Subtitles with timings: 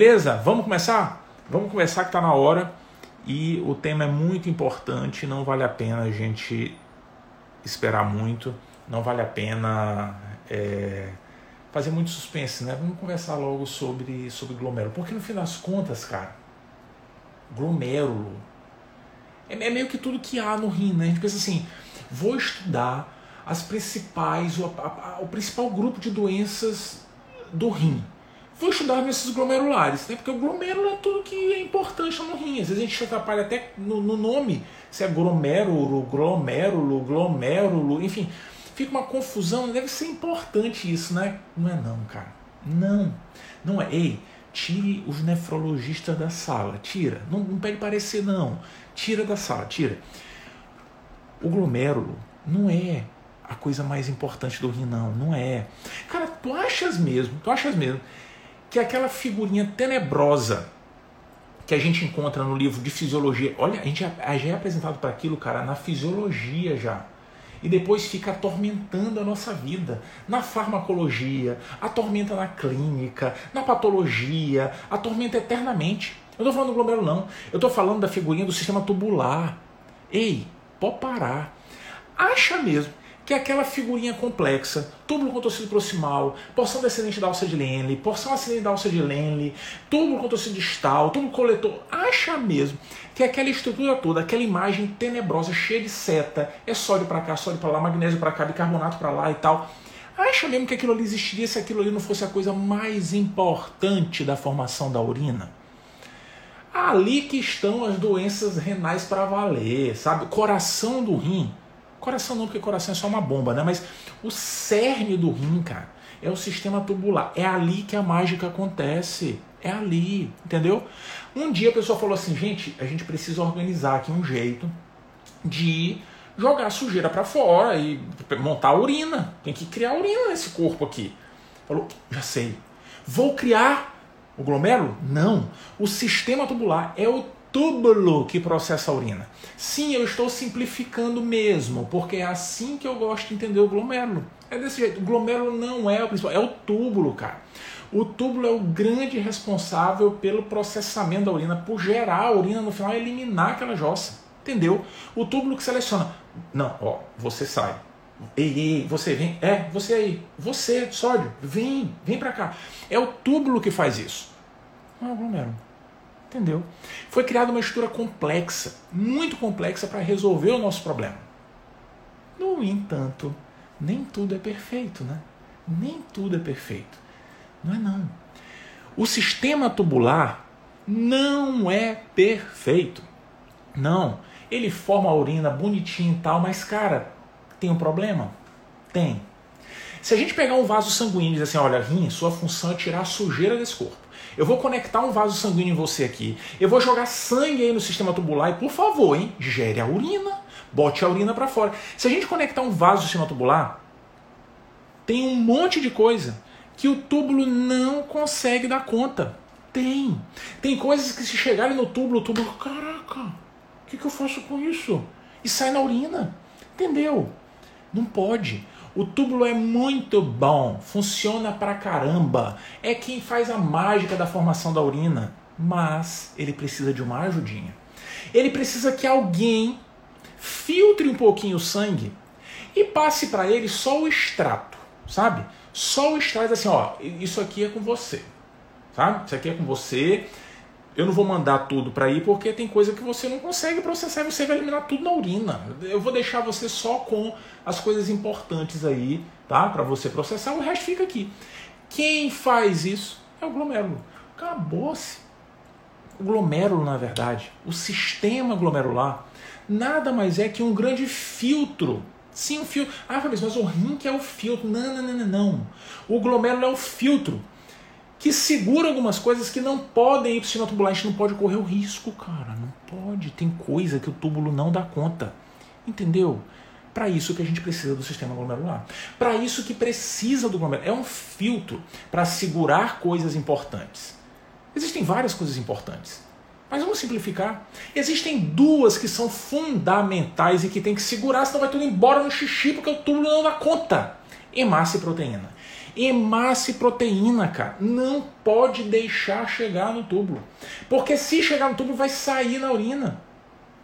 [0.00, 1.22] Beleza, vamos começar?
[1.50, 2.72] Vamos começar que está na hora
[3.26, 6.74] e o tema é muito importante, não vale a pena a gente
[7.62, 8.54] esperar muito,
[8.88, 10.18] não vale a pena
[10.48, 11.10] é,
[11.70, 12.74] fazer muito suspense, né?
[12.80, 16.34] Vamos conversar logo sobre, sobre glomérulo, porque no fim das contas, cara,
[17.54, 18.40] glomérulo
[19.50, 21.04] é, é meio que tudo que há no rim, né?
[21.04, 21.66] A gente pensa assim,
[22.10, 23.06] vou estudar
[23.44, 27.06] as principais, o, a, a, o principal grupo de doenças
[27.52, 28.02] do rim
[28.60, 30.16] vou estudar nesses glomerulares, né?
[30.16, 32.60] Porque o glomérulo é tudo que é importante no rim.
[32.60, 38.28] Às vezes a gente atrapalha até no, no nome, se é glomérulo, glomérulo, glomérulo, enfim.
[38.74, 41.38] Fica uma confusão, deve ser importante isso, né?
[41.56, 42.32] Não é não, cara.
[42.64, 43.14] Não.
[43.64, 43.88] Não é.
[43.90, 44.20] Ei,
[44.52, 46.78] tire os nefrologistas da sala.
[46.82, 47.22] Tira.
[47.30, 48.58] Não, não pede parecer, não.
[48.94, 49.98] Tira da sala, tira.
[51.42, 53.04] O glomérulo não é
[53.42, 55.12] a coisa mais importante do rim, não.
[55.12, 55.66] Não é.
[56.08, 58.00] Cara, tu achas mesmo, tu achas mesmo
[58.70, 60.68] que é aquela figurinha tenebrosa
[61.66, 63.54] que a gente encontra no livro de fisiologia.
[63.58, 67.04] Olha, a gente já, é apresentado para aquilo, cara, na fisiologia já.
[67.62, 70.00] E depois fica atormentando a nossa vida.
[70.26, 76.16] Na farmacologia, atormenta na clínica, na patologia, atormenta eternamente.
[76.38, 77.28] Eu não estou falando do glomérulo, não.
[77.52, 79.58] Eu estou falando da figurinha do sistema tubular.
[80.10, 80.46] Ei,
[80.78, 81.54] pode parar.
[82.16, 82.99] Acha mesmo
[83.30, 88.34] que é aquela figurinha complexa, túbulo contorcido proximal, porção descendente da alça de Lenle, porção
[88.34, 89.54] ascendente da alça de Lenle,
[89.88, 92.76] túbulo contorcido distal, túbulo coletor, acha mesmo
[93.14, 97.60] que aquela estrutura toda, aquela imagem tenebrosa, cheia de seta, é sódio para cá, sódio
[97.60, 99.70] para lá, magnésio para cá, bicarbonato para lá e tal.
[100.18, 104.24] Acha mesmo que aquilo ali existiria se aquilo ali não fosse a coisa mais importante
[104.24, 105.52] da formação da urina?
[106.74, 110.26] Ali que estão as doenças renais para valer, sabe?
[110.26, 111.54] Coração do rim
[112.00, 113.62] Coração não, porque coração é só uma bomba, né?
[113.62, 113.84] Mas
[114.22, 115.90] o cerne do rim, cara,
[116.22, 117.32] é o sistema tubular.
[117.36, 119.38] É ali que a mágica acontece.
[119.62, 120.82] É ali, entendeu?
[121.36, 124.70] Um dia a pessoa falou assim, gente, a gente precisa organizar aqui um jeito
[125.44, 125.98] de
[126.38, 128.00] jogar a sujeira para fora e
[128.38, 129.34] montar a urina.
[129.44, 131.14] Tem que criar urina nesse corpo aqui.
[131.68, 132.56] Falou, já sei.
[133.06, 133.94] Vou criar
[134.38, 134.96] o glomérulo?
[135.06, 135.50] Não.
[135.78, 139.28] O sistema tubular é o túbulo que processa a urina.
[139.56, 144.24] Sim, eu estou simplificando mesmo, porque é assim que eu gosto de entender o glomérulo.
[144.50, 145.00] É desse jeito.
[145.00, 147.40] O glomérulo não é o principal, é o túbulo, cara.
[147.92, 152.70] O túbulo é o grande responsável pelo processamento da urina, por gerar a urina no
[152.70, 154.20] final e eliminar aquela jossa.
[154.42, 154.84] Entendeu?
[155.14, 156.14] O túbulo que seleciona.
[156.54, 157.74] Não, ó, você sai.
[158.36, 159.38] Ei, ei, você vem.
[159.42, 160.22] É, você aí.
[160.38, 162.54] Você, sódio, vem, vem pra cá.
[162.88, 164.30] É o túbulo que faz isso.
[165.00, 165.69] Não é o glomérulo.
[166.30, 166.62] Entendeu?
[167.10, 171.16] Foi criada uma estrutura complexa, muito complexa para resolver o nosso problema.
[172.38, 173.34] No entanto,
[173.80, 175.18] nem tudo é perfeito, né?
[175.66, 176.96] Nem tudo é perfeito.
[177.64, 178.08] Não é não.
[178.96, 180.46] O sistema tubular
[180.86, 183.02] não é perfeito.
[183.74, 184.20] Não.
[184.48, 187.12] Ele forma a urina bonitinho e tal, mas cara,
[187.58, 188.30] tem um problema?
[188.92, 189.20] Tem.
[190.02, 192.74] Se a gente pegar um vaso sanguíneo e dizer assim, olha, rim, sua função é
[192.74, 193.96] tirar a sujeira desse corpo.
[194.36, 196.38] Eu vou conectar um vaso sanguíneo em você aqui.
[196.58, 200.38] Eu vou jogar sangue aí no sistema tubular e, por favor, hein, gere a urina.
[200.72, 201.72] Bote a urina para fora.
[201.96, 203.80] Se a gente conectar um vaso no sistema tubular,
[205.04, 206.40] tem um monte de coisa
[206.76, 209.38] que o túbulo não consegue dar conta.
[209.72, 210.20] Tem.
[210.62, 213.32] Tem coisas que se chegarem no túbulo, o túbulo, caraca, o
[213.86, 215.02] que, que eu faço com isso?
[215.44, 216.34] E sai na urina.
[216.74, 217.30] Entendeu?
[217.92, 218.66] Não pode.
[218.94, 222.58] O túbulo é muito bom, funciona pra caramba.
[222.82, 225.32] É quem faz a mágica da formação da urina.
[225.58, 227.74] Mas ele precisa de uma ajudinha.
[228.32, 229.78] Ele precisa que alguém
[230.38, 232.12] filtre um pouquinho o sangue
[232.74, 235.44] e passe para ele só o extrato, sabe?
[235.72, 238.22] Só o extrato assim, ó, isso aqui é com você,
[238.96, 239.26] sabe?
[239.26, 240.26] Isso aqui é com você
[241.00, 244.20] eu não vou mandar tudo para ir porque tem coisa que você não consegue processar
[244.20, 245.60] e você vai eliminar tudo na urina.
[245.80, 247.34] Eu vou deixar você só com
[247.64, 249.70] as coisas importantes aí, tá?
[249.70, 251.32] Para você processar, o resto fica aqui.
[251.88, 254.04] Quem faz isso é o glomérulo.
[254.36, 255.18] Acabou-se.
[256.18, 259.24] O glomérulo, na verdade, o sistema glomerular,
[259.66, 262.02] nada mais é que um grande filtro
[262.32, 262.94] Sim, um filtro.
[263.08, 264.68] Ah, Fabrício, mas o rim que é o filtro.
[264.68, 265.66] Não, não, não, não.
[266.08, 267.40] O glomérulo é o filtro
[268.20, 270.90] que segura algumas coisas que não podem ir para o sistema tubular.
[270.90, 272.54] A gente não pode correr o risco, cara.
[272.54, 273.30] Não pode.
[273.30, 275.32] Tem coisa que o túbulo não dá conta.
[275.86, 276.38] Entendeu?
[276.92, 278.84] Para isso que a gente precisa do sistema glomerular.
[279.18, 280.86] Para isso que precisa do glomerular.
[280.86, 284.14] É um filtro para segurar coisas importantes.
[284.76, 286.20] Existem várias coisas importantes.
[286.70, 287.66] Mas vamos simplificar.
[287.96, 292.30] Existem duas que são fundamentais e que tem que segurar, senão vai tudo embora no
[292.30, 294.18] xixi, porque o túbulo não dá conta.
[294.52, 295.50] Hemácia e proteína.
[295.96, 300.42] Hemácia e proteína, cara, não pode deixar chegar no túbulo.
[300.88, 303.20] Porque se chegar no túbulo, vai sair na urina.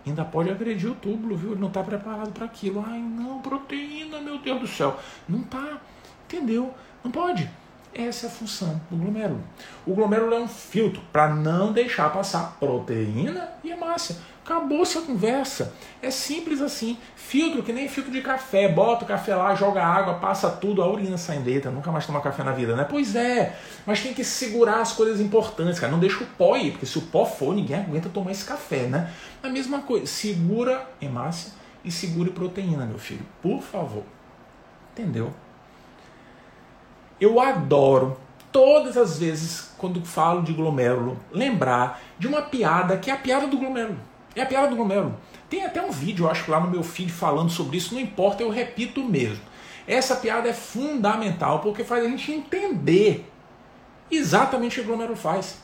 [0.06, 1.52] Ainda pode agredir o túbulo, viu?
[1.52, 2.84] Ele não está preparado para aquilo.
[2.86, 4.98] Ai, não, proteína, meu Deus do céu.
[5.28, 5.80] Não tá,
[6.24, 6.72] entendeu?
[7.02, 7.50] Não pode.
[7.98, 9.43] Essa é a função do glomérulo.
[9.87, 14.16] O glomérulo é um filtro para não deixar passar proteína e hemácia.
[14.44, 15.72] Acabou-se a conversa.
[16.02, 16.98] É simples assim.
[17.16, 18.69] Filtro, que nem filtro de café.
[18.69, 21.70] Bota o café lá, joga água, passa tudo, a urina sai letra.
[21.70, 22.84] Nunca mais toma café na vida, né?
[22.84, 23.58] Pois é.
[23.87, 25.90] Mas tem que segurar as coisas importantes, cara.
[25.90, 28.82] Não deixa o pó ir, porque se o pó for, ninguém aguenta tomar esse café,
[28.82, 29.10] né?
[29.42, 30.06] A mesma coisa.
[30.06, 31.50] Segura hemácia
[31.82, 33.25] e segure proteína, meu filho.
[33.40, 34.04] Por favor.
[34.92, 35.32] Entendeu?
[37.20, 38.18] Eu adoro
[38.52, 43.46] todas as vezes quando falo de glomérulo lembrar de uma piada que é a piada
[43.46, 43.98] do glomérulo.
[44.34, 45.16] É a piada do glomérulo.
[45.48, 48.42] Tem até um vídeo, eu acho lá no meu feed falando sobre isso, não importa,
[48.42, 49.42] eu repito mesmo.
[49.86, 53.30] Essa piada é fundamental porque faz a gente entender
[54.10, 55.58] exatamente o que o glomérulo faz.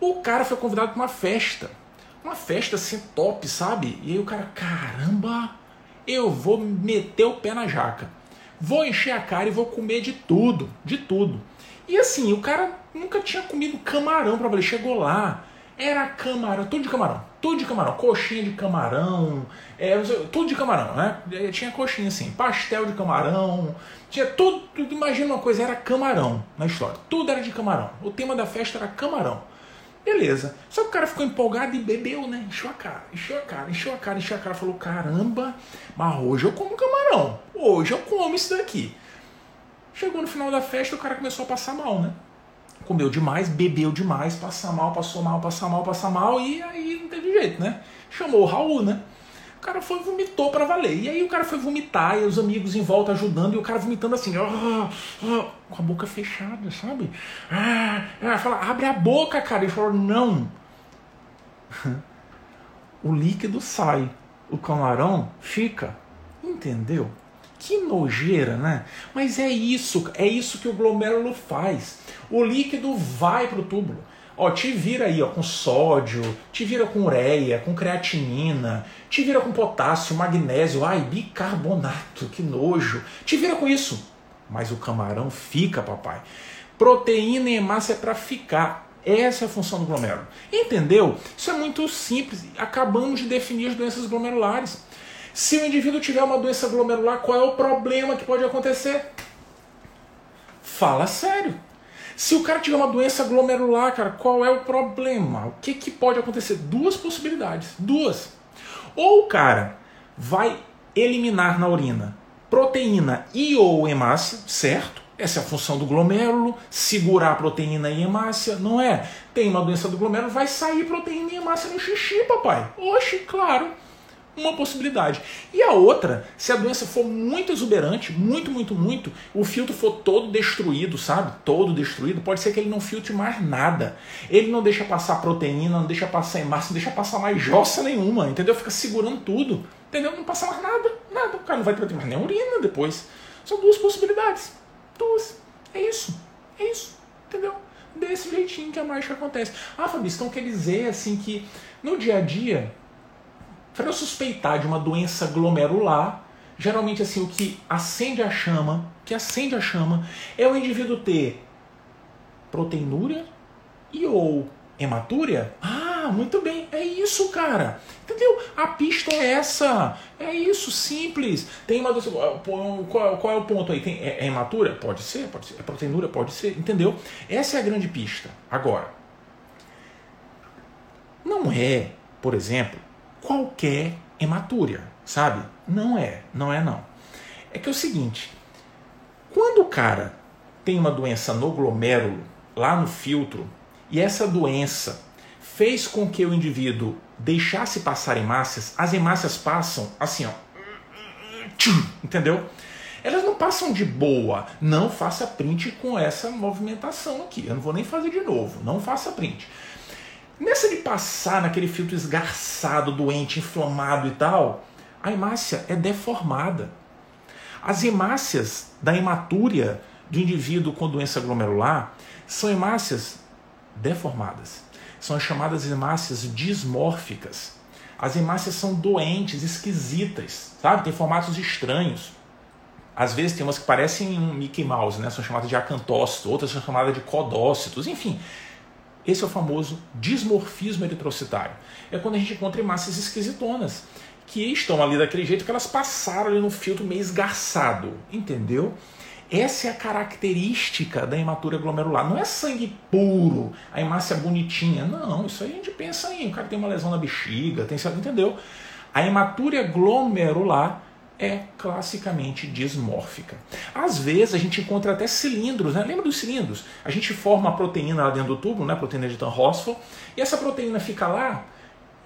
[0.00, 1.70] O cara foi convidado para uma festa.
[2.22, 3.98] Uma festa assim top, sabe?
[4.02, 5.50] E aí o cara, caramba,
[6.06, 8.08] eu vou meter o pé na jaca.
[8.60, 11.40] Vou encher a cara e vou comer de tudo, de tudo.
[11.86, 14.62] E assim, o cara nunca tinha comido camarão para valer.
[14.62, 15.44] Chegou lá,
[15.76, 19.44] era camarão, tudo de camarão, tudo de camarão, coxinha de camarão,
[19.78, 19.98] é,
[20.30, 21.18] tudo de camarão, né?
[21.52, 23.74] Tinha coxinha assim, pastel de camarão,
[24.08, 27.90] tinha tudo, tudo, imagina uma coisa, era camarão na história, tudo era de camarão.
[28.02, 29.42] O tema da festa era camarão.
[30.04, 30.54] Beleza.
[30.68, 32.44] Só que o cara ficou empolgado e bebeu, né?
[32.46, 34.54] Encheu a cara, encheu a cara, encheu a cara, encheu a cara.
[34.54, 35.54] Falou: caramba,
[35.96, 37.38] mas hoje eu como camarão.
[37.54, 38.94] Hoje eu como isso daqui.
[39.92, 42.12] Chegou no final da festa, o cara começou a passar mal, né?
[42.84, 47.08] Comeu demais, bebeu demais, passa mal, passou mal, passa mal, passa mal, e aí não
[47.08, 47.80] teve jeito, né?
[48.10, 49.00] Chamou o Raul, né?
[49.56, 51.00] O cara foi vomitou para valer.
[51.00, 53.78] E aí o cara foi vomitar, e os amigos em volta ajudando, e o cara
[53.78, 57.10] vomitando assim, ó, ó, com a boca fechada, sabe?
[57.50, 59.62] Ah, ah, fala, abre a boca, cara.
[59.62, 60.50] Ele falou, não.
[63.02, 64.10] o líquido sai,
[64.50, 65.96] o camarão fica.
[66.42, 67.10] Entendeu?
[67.66, 68.84] Que nojeira, né?
[69.14, 71.98] Mas é isso, é isso que o glomérulo faz.
[72.30, 74.04] O líquido vai para o túbulo.
[74.36, 76.22] Ó, te vira aí ó, com sódio,
[76.52, 83.02] te vira com ureia, com creatinina, te vira com potássio, magnésio, ai, bicarbonato, que nojo.
[83.24, 84.12] Te vira com isso.
[84.50, 86.20] Mas o camarão fica, papai.
[86.76, 88.92] Proteína e hemácia é para ficar.
[89.06, 90.26] Essa é a função do glomérulo.
[90.52, 91.16] Entendeu?
[91.34, 92.44] Isso é muito simples.
[92.58, 94.82] Acabamos de definir as doenças glomerulares.
[95.34, 99.06] Se o indivíduo tiver uma doença glomerular, qual é o problema que pode acontecer?
[100.62, 101.58] Fala sério.
[102.16, 105.46] Se o cara tiver uma doença glomerular, cara, qual é o problema?
[105.46, 106.54] O que, que pode acontecer?
[106.54, 107.70] Duas possibilidades.
[107.76, 108.28] Duas.
[108.94, 109.76] Ou o cara
[110.16, 110.56] vai
[110.94, 112.16] eliminar na urina
[112.48, 115.02] proteína e ou hemácia, certo?
[115.18, 119.08] Essa é a função do glomérulo, segurar a proteína e hemácia, não é?
[119.32, 122.72] Tem uma doença do glomérulo, vai sair proteína e hemácia no xixi, papai.
[122.78, 123.72] Oxe, claro
[124.36, 125.20] uma possibilidade.
[125.52, 129.96] E a outra, se a doença for muito exuberante, muito, muito, muito, o filtro for
[130.00, 131.32] todo destruído, sabe?
[131.44, 133.96] Todo destruído, pode ser que ele não filtre mais nada.
[134.28, 138.28] Ele não deixa passar proteína, não deixa passar hemácia, não deixa passar mais jossa nenhuma,
[138.28, 138.54] entendeu?
[138.54, 140.16] Fica segurando tudo, entendeu?
[140.16, 141.36] Não passa mais nada, nada.
[141.36, 143.06] O cara não vai ter mais nem urina depois.
[143.44, 144.52] São duas possibilidades.
[144.98, 145.38] Duas.
[145.72, 146.18] É isso.
[146.58, 146.96] É isso.
[147.28, 147.54] Entendeu?
[147.94, 149.52] Desse jeitinho que a mágica acontece.
[149.76, 151.46] Ah, Fabrício, então quer dizer assim que
[151.82, 152.72] no dia a dia
[153.74, 156.22] para eu suspeitar de uma doença glomerular,
[156.56, 160.06] geralmente assim o que acende a chama, que acende a chama,
[160.38, 161.44] é o indivíduo ter
[162.50, 163.26] proteinúria
[163.92, 165.54] e ou hematúria.
[165.60, 167.80] Ah, muito bem, é isso, cara.
[168.04, 168.38] Entendeu?
[168.56, 169.98] A pista é essa.
[170.18, 171.48] É isso, simples.
[171.66, 171.92] Tem uma.
[171.94, 173.80] Qual, qual é o ponto aí?
[173.80, 174.70] Tem, é, é?
[174.80, 175.54] Pode ser, pode ser.
[175.58, 176.08] É proteinúria?
[176.08, 176.58] Pode ser.
[176.58, 176.94] Entendeu?
[177.28, 178.28] Essa é a grande pista.
[178.50, 178.88] Agora,
[181.24, 181.90] não é,
[182.20, 182.78] por exemplo,
[183.24, 185.44] qualquer hematúria, sabe?
[185.66, 186.84] Não é, não é não.
[187.50, 188.30] É que é o seguinte,
[189.32, 190.14] quando o cara
[190.64, 192.22] tem uma doença no glomérulo,
[192.54, 193.48] lá no filtro,
[193.90, 195.02] e essa doença
[195.40, 200.30] fez com que o indivíduo deixasse passar hemácias, as hemácias passam assim, ó.
[202.04, 202.44] Entendeu?
[203.02, 204.46] Elas não passam de boa.
[204.60, 207.44] Não faça print com essa movimentação aqui.
[207.46, 208.64] Eu não vou nem fazer de novo.
[208.64, 209.46] Não faça print.
[210.38, 214.64] Nessa de passar naquele filtro esgarçado, doente, inflamado e tal,
[215.02, 216.70] a hemácia é deformada.
[217.62, 221.94] As hemácias da hematúria do indivíduo com doença glomerular
[222.26, 223.16] são hemácias
[223.76, 224.62] deformadas.
[225.00, 227.54] São as chamadas hemácias dismórficas.
[227.98, 230.82] As hemácias são doentes, esquisitas, sabe?
[230.82, 232.12] Tem formatos estranhos.
[232.96, 235.10] Às vezes tem umas que parecem um Mickey Mouse, né?
[235.10, 238.20] são chamadas de acantócitos, outras são chamadas de codócitos, enfim.
[239.06, 241.54] Esse é o famoso dismorfismo eritrocitário.
[241.90, 243.84] É quando a gente encontra massas esquisitonas,
[244.26, 248.74] que estão ali daquele jeito que elas passaram ali no filtro meio esgarçado, entendeu?
[249.30, 252.08] Essa é a característica da hematúria glomerular.
[252.08, 254.84] Não é sangue puro, a hemácia bonitinha.
[254.84, 256.28] Não, isso aí a gente pensa em.
[256.28, 258.36] O cara tem uma lesão na bexiga, tem entendeu?
[258.92, 260.82] A hematúria glomerular
[261.18, 263.36] é classicamente dismórfica.
[263.74, 265.84] Às vezes a gente encontra até cilindros, né?
[265.84, 266.64] Lembra dos cilindros?
[266.84, 268.74] A gente forma a proteína lá dentro do tubo, né?
[268.74, 269.78] Proteína de Tan-Rosford,
[270.16, 271.44] e essa proteína fica lá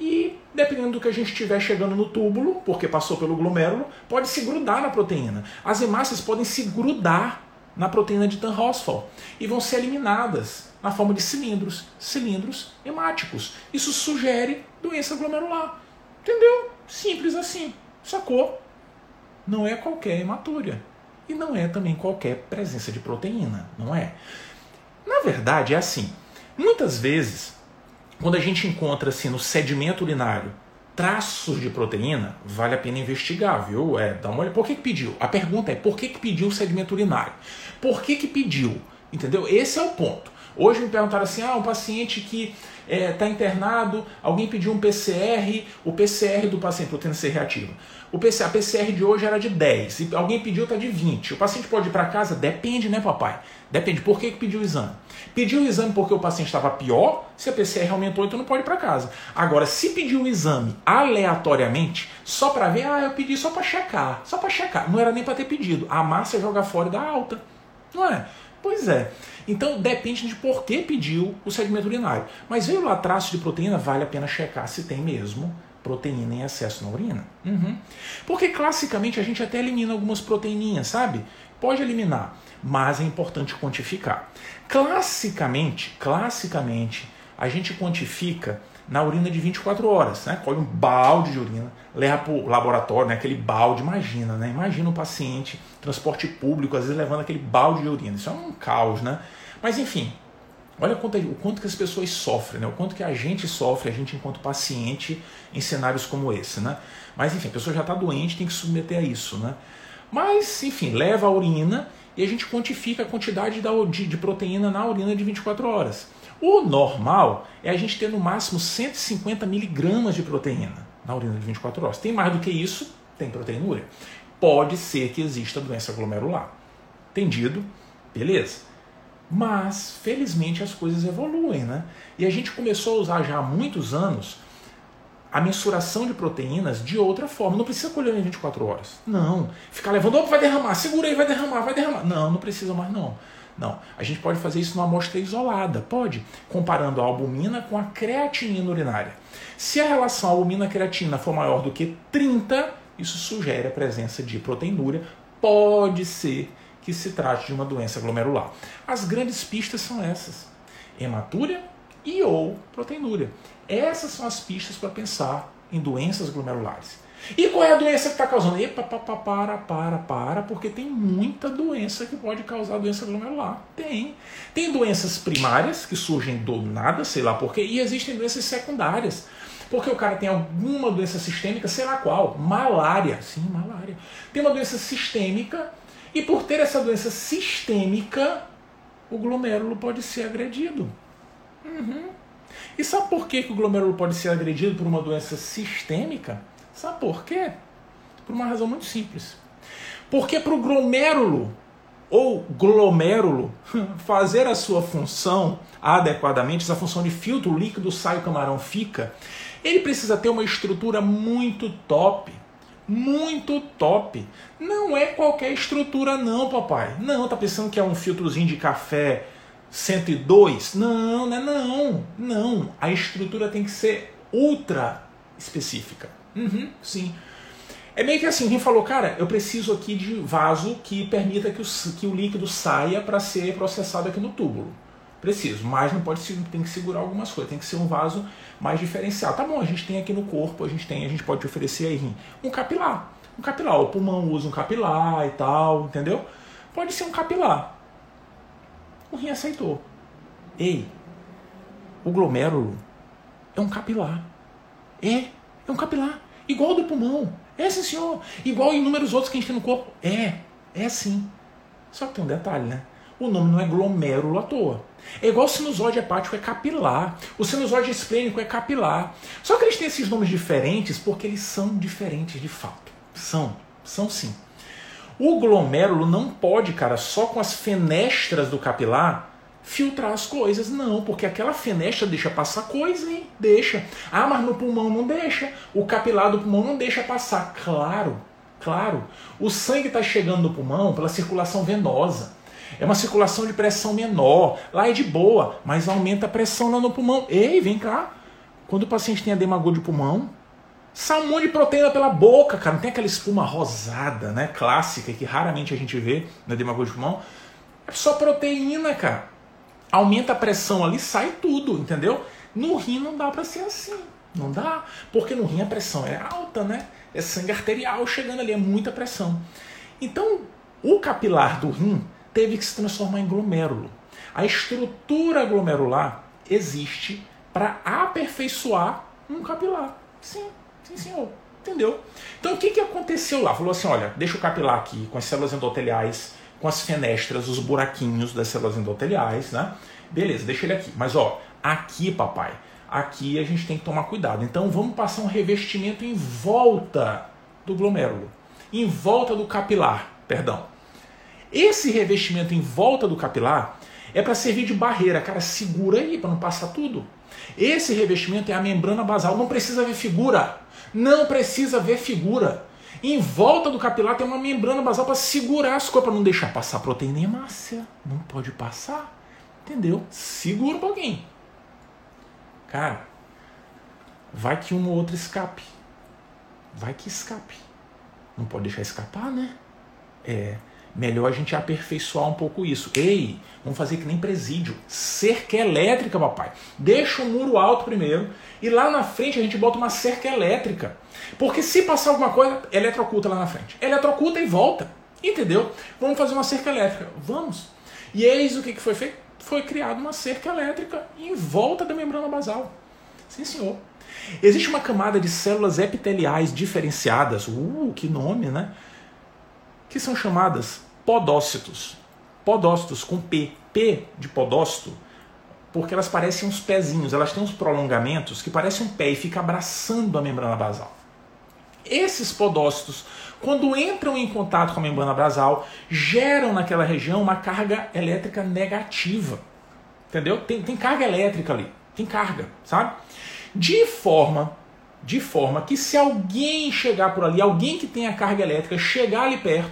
[0.01, 4.29] e, dependendo do que a gente estiver chegando no túbulo, porque passou pelo glomérulo, pode
[4.29, 5.45] se grudar na proteína.
[5.65, 7.43] As hemácias podem se grudar
[7.77, 9.07] na proteína de Tan-Rosford
[9.41, 13.55] e vão ser eliminadas na forma de cilindros, cilindros hemáticos.
[13.73, 15.81] Isso sugere doença glomerular.
[16.23, 16.71] Entendeu?
[16.87, 17.75] Simples assim.
[18.03, 18.61] Sacou?
[19.49, 20.81] Não é qualquer hematúria.
[21.27, 24.13] E não é também qualquer presença de proteína, não é?
[25.07, 26.13] Na verdade, é assim.
[26.57, 27.55] Muitas vezes,
[28.21, 30.53] quando a gente encontra assim no sedimento urinário
[30.95, 33.99] traços de proteína, vale a pena investigar, viu?
[33.99, 34.55] É, dá uma olhada.
[34.55, 35.15] Por que, que pediu?
[35.21, 37.33] A pergunta é por que, que pediu o sedimento urinário?
[37.81, 38.81] Por que, que pediu?
[39.13, 39.47] Entendeu?
[39.49, 40.31] Esse é o ponto.
[40.57, 42.55] Hoje me perguntaram assim: ah, um paciente que
[42.89, 47.73] está é, tá internado, alguém pediu um PCR, o PCR do paciente, proteína C reativa.
[48.11, 51.35] O PCR, a PCR de hoje era de 10, e alguém pediu está de 20.
[51.35, 52.35] O paciente pode ir para casa?
[52.35, 53.39] Depende, né, papai?
[53.71, 54.01] Depende.
[54.01, 54.93] Por que, que pediu o exame?
[55.35, 58.63] Pediu o exame porque o paciente estava pior, se a PCR aumentou, então não pode
[58.63, 59.11] ir para casa.
[59.35, 64.23] Agora, se pediu o exame aleatoriamente, só para ver, ah, eu pedi só para checar,
[64.25, 64.91] só para checar.
[64.91, 65.87] Não era nem para ter pedido.
[65.91, 67.39] A massa joga fora dá alta.
[67.95, 68.27] Não é?
[68.63, 69.11] Pois é.
[69.47, 72.27] Então depende de por que pediu o segmento urinário.
[72.49, 76.43] Mas veio lá traço de proteína, vale a pena checar se tem mesmo proteína em
[76.43, 77.25] excesso na urina.
[77.45, 77.77] Uhum.
[78.27, 81.25] Porque classicamente a gente até elimina algumas proteíninhas, sabe?
[81.61, 84.29] Pode eliminar, mas é importante quantificar.
[84.69, 88.61] Classicamente, classicamente, a gente quantifica
[88.91, 90.41] na urina de 24 horas, né?
[90.45, 93.15] Colhe um balde de urina, leva para o laboratório, né?
[93.15, 94.49] aquele balde, imagina, né?
[94.49, 98.17] Imagina o paciente, transporte público, às vezes levando aquele balde de urina.
[98.17, 99.21] Isso é um caos, né?
[99.63, 100.13] Mas enfim,
[100.81, 102.67] olha o quanto, o quanto que as pessoas sofrem, né?
[102.67, 106.61] o quanto que a gente sofre, a gente enquanto paciente, em cenários como esse.
[106.61, 106.77] Né?
[107.17, 109.37] Mas enfim, a pessoa já está doente, tem que se submeter a isso.
[109.39, 109.55] Né?
[110.11, 114.87] Mas, enfim, leva a urina e a gente quantifica a quantidade de, de proteína na
[114.87, 116.09] urina de 24 horas.
[116.41, 121.47] O normal é a gente ter no máximo 150 miligramas de proteína na urina de
[121.47, 121.99] 24 horas.
[121.99, 123.85] Tem mais do que isso, tem proteinúria.
[124.39, 126.53] Pode ser que exista doença glomerular.
[127.11, 127.65] Entendido?
[128.15, 128.69] Beleza.
[129.31, 131.85] Mas, felizmente, as coisas evoluem, né?
[132.19, 134.39] E a gente começou a usar já há muitos anos
[135.31, 137.57] a mensuração de proteínas de outra forma.
[137.57, 138.99] Não precisa colher em 24 horas.
[139.07, 139.51] Não.
[139.71, 142.05] Ficar levando, opa, vai derramar, segura aí, vai derramar, vai derramar.
[142.05, 143.17] Não, não precisa mais não.
[143.59, 143.79] Não.
[143.99, 148.71] A gente pode fazer isso numa amostra isolada, pode, comparando a albumina com a creatinina
[148.71, 149.13] urinária.
[149.57, 155.03] Se a relação albumina-creatina for maior do que 30, isso sugere a presença de proteinúria.
[155.41, 158.51] Pode ser que se trate de uma doença glomerular.
[158.87, 160.47] As grandes pistas são essas:
[160.99, 161.63] hematúria
[162.05, 163.31] e ou proteinúria.
[163.69, 166.99] Essas são as pistas para pensar em doenças glomerulares.
[167.37, 168.61] E qual é a doença que está causando?
[168.61, 173.63] Epa, pa, pa, para, para, para, porque tem muita doença que pode causar doença glomerular.
[173.77, 174.15] Tem.
[174.55, 179.27] Tem doenças primárias que surgem do nada, sei lá porquê, e existem doenças secundárias.
[179.71, 183.21] Porque o cara tem alguma doença sistêmica, sei lá qual, malária.
[183.21, 183.97] Sim, malária.
[184.33, 185.71] Tem uma doença sistêmica
[186.15, 188.45] e por ter essa doença sistêmica,
[189.11, 190.91] o glomérulo pode ser agredido.
[191.65, 192.09] Uhum.
[192.79, 196.41] E sabe por que, que o glomérulo pode ser agredido por uma doença sistêmica?
[196.79, 197.51] Sabe por quê?
[198.25, 199.37] Por uma razão muito simples.
[200.09, 201.53] Porque para o glomérulo
[202.09, 203.53] ou glomérulo
[204.07, 209.13] fazer a sua função adequadamente, essa função de filtro, o líquido sai, o camarão fica,
[209.65, 212.31] ele precisa ter uma estrutura muito top
[212.87, 214.27] muito top.
[214.59, 216.97] Não é qualquer estrutura não, papai.
[216.99, 219.27] Não, tá pensando que é um filtrozinho de café
[219.71, 220.75] 102?
[220.75, 222.07] Não, não é não.
[222.17, 225.03] Não, a estrutura tem que ser ultra
[225.37, 226.18] específica.
[226.39, 227.13] Uhum, sim.
[227.97, 231.61] É meio que assim, quem falou, cara, eu preciso aqui de vaso que permita que
[231.61, 231.65] o,
[231.99, 234.73] que o líquido saia para ser processado aqui no túbulo.
[235.21, 238.25] Preciso, mas não pode tem que segurar algumas coisas, tem que ser um vaso
[238.61, 239.37] mais diferenciado.
[239.37, 241.89] Tá bom, a gente tem aqui no corpo, a gente tem, a gente pode oferecer
[241.89, 242.15] aí
[242.45, 243.13] um capilar.
[243.37, 246.25] Um capilar, o pulmão usa um capilar e tal, entendeu?
[246.73, 247.77] Pode ser um capilar.
[249.11, 249.83] O rim aceitou.
[250.57, 250.87] Ei,
[252.05, 252.77] o glomérulo
[253.57, 254.23] é um capilar.
[255.03, 255.15] É,
[255.67, 256.28] é um capilar.
[256.49, 257.33] Igual do pulmão.
[257.57, 258.23] É, sim, senhor.
[258.45, 259.93] Igual inúmeros outros que a gente tem no corpo.
[260.03, 260.35] É.
[260.75, 261.29] É assim.
[261.91, 262.83] Só que tem um detalhe, né?
[263.19, 264.85] O nome não é glomérulo à toa.
[265.21, 267.19] É igual sinusóide hepático é capilar.
[267.37, 269.15] O sinusóide esplênico é capilar.
[269.43, 272.93] Só que eles têm esses nomes diferentes porque eles são diferentes de fato.
[273.13, 274.33] São, são sim.
[275.19, 279.38] O glomérulo não pode, cara, só com as fenestras do capilar
[279.69, 280.71] filtrar as coisas.
[280.71, 283.27] Não, porque aquela fenestra deixa passar coisa, hein?
[283.39, 283.85] Deixa.
[284.11, 285.53] Ah, mas no pulmão não deixa.
[285.75, 287.53] O capilar do pulmão não deixa passar.
[287.63, 288.17] Claro,
[288.61, 289.05] claro.
[289.39, 292.33] O sangue está chegando no pulmão pela circulação venosa.
[292.81, 294.59] É uma circulação de pressão menor.
[294.73, 297.27] Lá é de boa, mas aumenta a pressão lá no pulmão.
[297.29, 298.13] Ei, vem cá.
[298.67, 300.31] Quando o paciente tem edema de pulmão,
[300.95, 302.73] sai um monte de proteína pela boca, cara.
[302.73, 304.49] Não tem aquela espuma rosada, né?
[304.49, 307.21] Clássica, que raramente a gente vê edema agudo de pulmão.
[307.87, 309.38] É só proteína, cara.
[309.91, 312.25] Aumenta a pressão ali, sai tudo, entendeu?
[312.55, 313.99] No rim não dá para ser assim.
[314.35, 314.85] Não dá.
[315.13, 316.87] Porque no rim a pressão é alta, né?
[317.15, 319.41] É sangue arterial chegando ali, é muita pressão.
[320.01, 320.41] Então,
[320.83, 323.91] o capilar do rim teve que se transformar em glomérulo.
[324.35, 329.97] A estrutura glomerular existe para aperfeiçoar um capilar.
[330.21, 330.47] Sim,
[330.85, 331.29] sim, senhor.
[331.61, 332.01] Entendeu?
[332.41, 333.55] Então o que, que aconteceu lá?
[333.55, 337.59] Falou assim: olha, deixa o capilar aqui com as células endoteliais, com as fenestras, os
[337.59, 339.75] buraquinhos das células endoteliais, né?
[340.11, 340.93] Beleza, deixa ele aqui.
[340.97, 342.53] Mas ó, aqui, papai,
[342.89, 344.45] aqui a gente tem que tomar cuidado.
[344.45, 347.27] Então vamos passar um revestimento em volta
[347.65, 348.31] do glomérulo,
[348.73, 350.67] em volta do capilar, perdão.
[351.53, 353.79] Esse revestimento em volta do capilar
[354.13, 357.05] é para servir de barreira, cara, segura aí para não passar tudo.
[357.57, 360.59] Esse revestimento é a membrana basal, não precisa ver figura.
[360.93, 362.67] Não precisa ver figura.
[363.03, 366.53] Em volta do capilar tem uma membrana basal para segurar as coisas, para não deixar
[366.53, 367.87] passar proteína hemácia.
[368.05, 369.15] Não pode passar.
[369.65, 370.05] Entendeu?
[370.11, 371.25] Segura um pouquinho.
[372.69, 373.07] Cara,
[374.33, 375.63] vai que um ou outro escape.
[376.75, 377.57] Vai que escape.
[378.37, 379.55] Não pode deixar escapar, né?
[380.25, 380.57] É
[380.99, 382.91] melhor a gente aperfeiçoar um pouco isso.
[382.95, 384.75] Ei, vamos fazer que nem presídio.
[384.89, 386.53] Cerca elétrica, papai.
[386.77, 390.97] Deixa o muro alto primeiro e lá na frente a gente bota uma cerca elétrica.
[391.39, 393.77] Porque se passar alguma coisa, eletrocuta lá na frente.
[393.81, 394.91] Eletrocuta e volta.
[395.23, 395.71] Entendeu?
[396.01, 397.09] Vamos fazer uma cerca elétrica.
[397.17, 397.69] Vamos.
[398.13, 399.17] E eis o que foi feito?
[399.39, 402.73] Foi criada uma cerca elétrica em volta da membrana basal.
[403.29, 403.77] Sim, senhor.
[404.43, 408.73] Existe uma camada de células epiteliais diferenciadas, uh, que nome, né?
[409.89, 411.97] Que são chamadas podócitos.
[412.45, 413.53] Podócitos com P.
[413.73, 414.93] P de podócito,
[415.73, 419.41] porque elas parecem uns pezinhos, elas têm uns prolongamentos que parecem um pé e fica
[419.41, 420.93] abraçando a membrana basal.
[421.83, 423.07] Esses podócitos,
[423.41, 429.41] quando entram em contato com a membrana basal, geram naquela região uma carga elétrica negativa.
[430.11, 430.43] Entendeu?
[430.43, 432.93] Tem, tem carga elétrica ali, tem carga, sabe?
[433.55, 434.59] De forma
[435.03, 439.39] de forma que se alguém chegar por ali, alguém que tenha carga elétrica chegar ali
[439.39, 439.71] perto,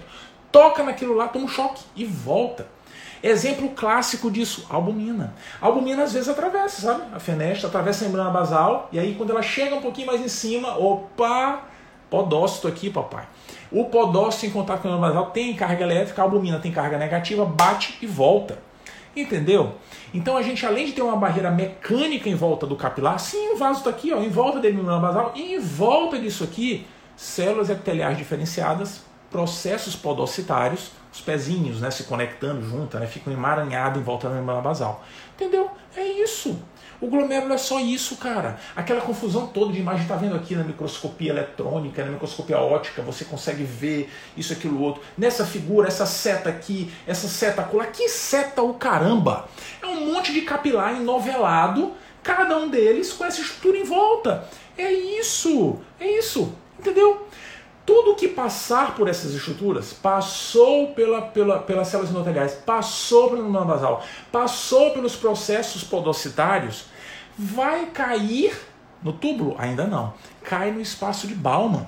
[0.56, 2.66] toca naquilo lá, toma um choque e volta.
[3.22, 5.34] Exemplo clássico disso, albumina.
[5.60, 7.02] A albumina às vezes atravessa, sabe?
[7.14, 10.28] A fenestra atravessa a membrana basal e aí quando ela chega um pouquinho mais em
[10.28, 11.60] cima, opa,
[12.08, 13.28] podócito aqui, papai.
[13.70, 16.96] O podócito em contato com a membrana basal tem carga elétrica, a albumina tem carga
[16.96, 18.58] negativa, bate e volta.
[19.14, 19.74] Entendeu?
[20.14, 23.58] Então a gente, além de ter uma barreira mecânica em volta do capilar, sim, o
[23.58, 27.68] vaso está aqui, ó, em volta dele, membrana basal, e em volta disso aqui, células
[27.68, 29.04] epiteliais diferenciadas
[29.36, 34.62] processos podocitários, os pezinhos né, se conectando junto, né, ficam emaranhados em volta da membrana
[34.62, 35.04] basal.
[35.34, 35.70] Entendeu?
[35.94, 36.58] É isso.
[36.98, 38.58] O glomérulo é só isso, cara.
[38.74, 43.26] Aquela confusão toda de imagem, tá vendo aqui na microscopia eletrônica, na microscopia ótica, você
[43.26, 45.02] consegue ver isso, aquilo, outro.
[45.18, 47.88] Nessa figura, essa seta aqui, essa seta colar.
[47.88, 49.50] Que seta o caramba!
[49.82, 54.48] É um monte de capilar enovelado, cada um deles com essa estrutura em volta.
[54.78, 57.26] É isso, é isso, entendeu?
[57.86, 63.64] Tudo que passar por essas estruturas passou pela, pela, pelas células endoteliais, passou pelo membrana
[63.64, 66.86] basal, passou pelos processos podocitários,
[67.38, 68.58] vai cair
[69.00, 69.54] no túbulo?
[69.56, 70.12] Ainda não.
[70.42, 71.86] Cai no espaço de Bauman.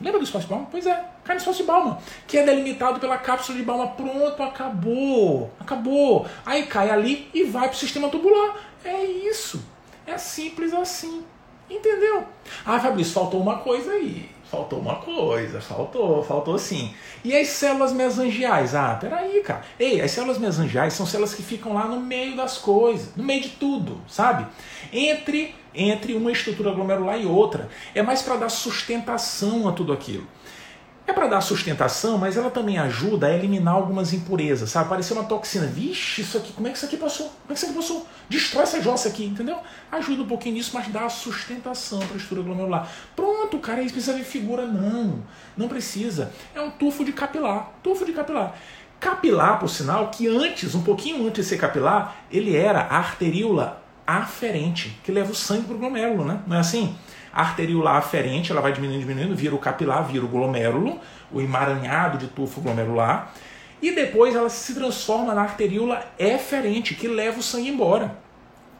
[0.00, 0.68] Lembra do espaço de Bauman?
[0.70, 3.88] Pois é, cai no espaço de Bauman, que é delimitado pela cápsula de Bauman.
[3.88, 6.26] Pronto, acabou, acabou.
[6.46, 8.56] Aí cai ali e vai para o sistema tubular.
[8.82, 9.62] É isso.
[10.06, 11.22] É simples assim.
[11.68, 12.24] Entendeu?
[12.64, 16.92] Ah, Fabrício, faltou uma coisa aí faltou uma coisa, faltou, faltou sim.
[17.24, 18.74] E as células mesangiais?
[18.74, 19.64] Ah, peraí, cara.
[19.80, 23.40] Ei, as células mesangiais são células que ficam lá no meio das coisas, no meio
[23.40, 24.46] de tudo, sabe?
[24.92, 27.70] Entre, entre uma estrutura glomerular e outra.
[27.94, 30.26] É mais para dar sustentação a tudo aquilo.
[31.06, 34.86] É para dar sustentação, mas ela também ajuda a eliminar algumas impurezas, sabe?
[34.86, 35.66] Apareceu uma toxina.
[35.66, 37.26] Vixe, isso aqui, como é que isso aqui passou?
[37.26, 38.06] Como é que isso aqui passou?
[38.28, 39.58] Destrói essa jossa aqui, entendeu?
[39.90, 42.88] Ajuda um pouquinho nisso, mas dá sustentação para a estrutura glomerular.
[43.16, 44.64] Pronto, cara, aí precisa de figura.
[44.64, 45.22] Não,
[45.56, 46.32] não precisa.
[46.54, 47.72] É um tufo de capilar.
[47.82, 48.54] Tufo de capilar.
[49.00, 53.82] Capilar, por sinal, que antes, um pouquinho antes de ser capilar, ele era a arteríola
[54.06, 56.40] aferente, que leva o sangue para o glomérulo, né?
[56.46, 56.96] Não é assim?
[57.32, 61.00] A arteríola aferente, ela vai diminuindo, diminuindo, vira o capilar, vira o glomérulo,
[61.32, 63.32] o emaranhado de tufo glomerular,
[63.80, 68.16] e depois ela se transforma na arteríola eferente, que leva o sangue embora.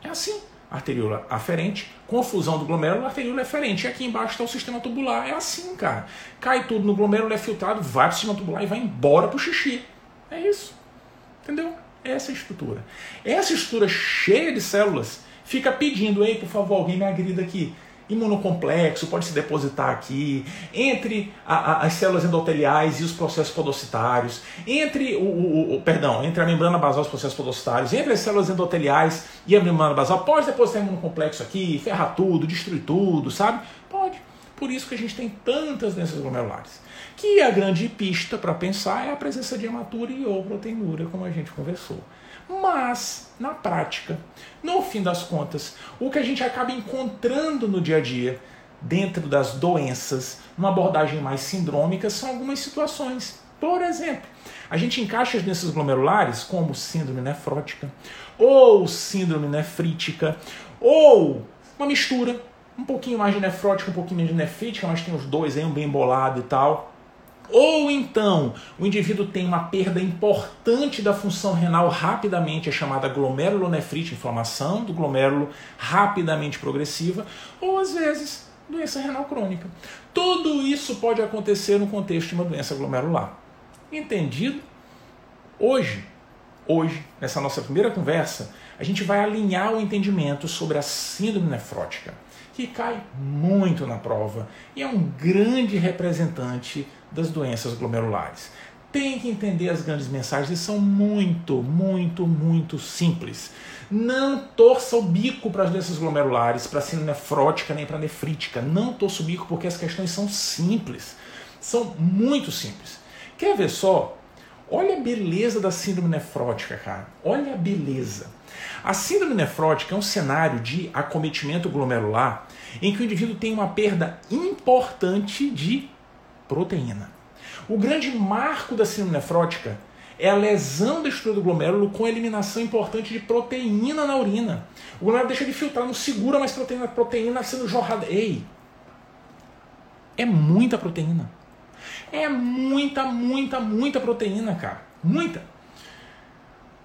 [0.02, 0.40] É assim.
[0.70, 3.86] Arteríola aferente, confusão do glomérulo, arteríola eferente.
[3.86, 5.28] E aqui embaixo está o sistema tubular.
[5.28, 6.06] É assim, cara.
[6.40, 9.36] Cai tudo no glomérulo, é filtrado, vai para o sistema tubular e vai embora para
[9.36, 9.82] o xixi.
[10.30, 10.74] É isso.
[11.42, 11.74] Entendeu?
[12.04, 12.84] Essa é estrutura.
[13.24, 17.74] Essa estrutura cheia de células fica pedindo, ei, por favor, alguém me agrida aqui
[18.08, 24.42] imunocomplexo pode se depositar aqui, entre a, a, as células endoteliais e os processos podocitários,
[24.66, 28.20] entre o, o, o, perdão, entre a membrana basal e os processos podocitários, entre as
[28.20, 33.60] células endoteliais e a membrana basal, pode depositar imunocomplexo aqui, ferrar tudo, destruir tudo, sabe?
[33.88, 34.20] Pode.
[34.56, 36.80] Por isso que a gente tem tantas doenças glomerulares.
[37.16, 41.24] Que a grande pista para pensar é a presença de hematura e ou proteinúria, como
[41.24, 41.98] a gente conversou.
[42.48, 44.18] Mas, na prática,
[44.62, 48.40] no fim das contas, o que a gente acaba encontrando no dia a dia,
[48.80, 53.40] dentro das doenças, uma abordagem mais sindrômica, são algumas situações.
[53.60, 54.28] Por exemplo,
[54.68, 57.90] a gente encaixa as doenças glomerulares como síndrome nefrótica,
[58.38, 60.36] ou síndrome nefrítica,
[60.80, 61.46] ou
[61.78, 62.40] uma mistura,
[62.76, 65.70] um pouquinho mais de nefrótica, um pouquinho de nefrítica, mas tem os dois aí, um
[65.70, 66.91] bem bolado e tal.
[67.52, 74.14] Ou então o indivíduo tem uma perda importante da função renal rapidamente, é chamada glomerulonefrite,
[74.14, 77.26] inflamação do glomérulo rapidamente progressiva,
[77.60, 79.66] ou às vezes doença renal crônica.
[80.14, 83.34] Tudo isso pode acontecer no contexto de uma doença glomerular.
[83.92, 84.60] Entendido?
[85.58, 86.04] Hoje,
[86.66, 92.14] hoje, nessa nossa primeira conversa, a gente vai alinhar o entendimento sobre a síndrome nefrótica,
[92.54, 98.50] que cai muito na prova e é um grande representante das doenças glomerulares.
[98.90, 103.50] Tem que entender as grandes mensagens e são muito, muito, muito simples.
[103.90, 108.00] Não torça o bico para as doenças glomerulares, para a síndrome nefrótica nem para a
[108.00, 108.60] nefrítica.
[108.60, 111.16] Não torça o bico porque as questões são simples.
[111.60, 112.98] São muito simples.
[113.38, 114.18] Quer ver só?
[114.70, 117.06] Olha a beleza da síndrome nefrótica, cara.
[117.24, 118.30] Olha a beleza.
[118.82, 122.46] A síndrome nefrótica é um cenário de acometimento glomerular
[122.80, 125.90] em que o indivíduo tem uma perda importante de
[126.52, 127.10] proteína.
[127.68, 129.78] O grande marco da síndrome nefrótica
[130.18, 134.66] é a lesão da estrutura do glomérulo com eliminação importante de proteína na urina.
[135.00, 138.06] O glomérulo deixa de filtrar, não segura mais proteína, proteína sendo jorrada.
[138.06, 138.44] Ei!
[140.16, 141.30] É muita proteína.
[142.12, 144.82] É muita, muita, muita proteína, cara.
[145.02, 145.42] Muita.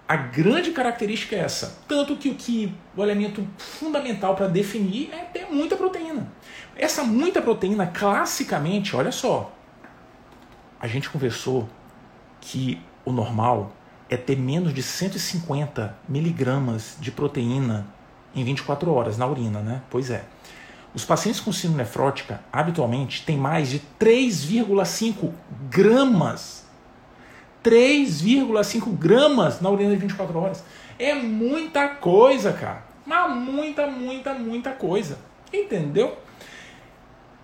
[0.07, 1.79] A grande característica é essa.
[1.85, 6.31] Tanto que o que o elemento fundamental para definir é ter muita proteína.
[6.77, 9.56] Essa muita proteína, classicamente, olha só,
[10.79, 11.67] a gente conversou
[12.39, 13.71] que o normal
[14.09, 17.87] é ter menos de 150 miligramas de proteína
[18.35, 19.81] em 24 horas na urina, né?
[19.89, 20.23] Pois é.
[20.93, 25.31] Os pacientes com síndrome nefrótica habitualmente têm mais de 3,5
[25.69, 26.65] gramas.
[27.63, 30.63] 3,5 gramas na urina de 24 horas.
[30.97, 32.83] É muita coisa, cara.
[33.05, 35.17] Mas muita, muita, muita coisa.
[35.51, 36.17] Entendeu?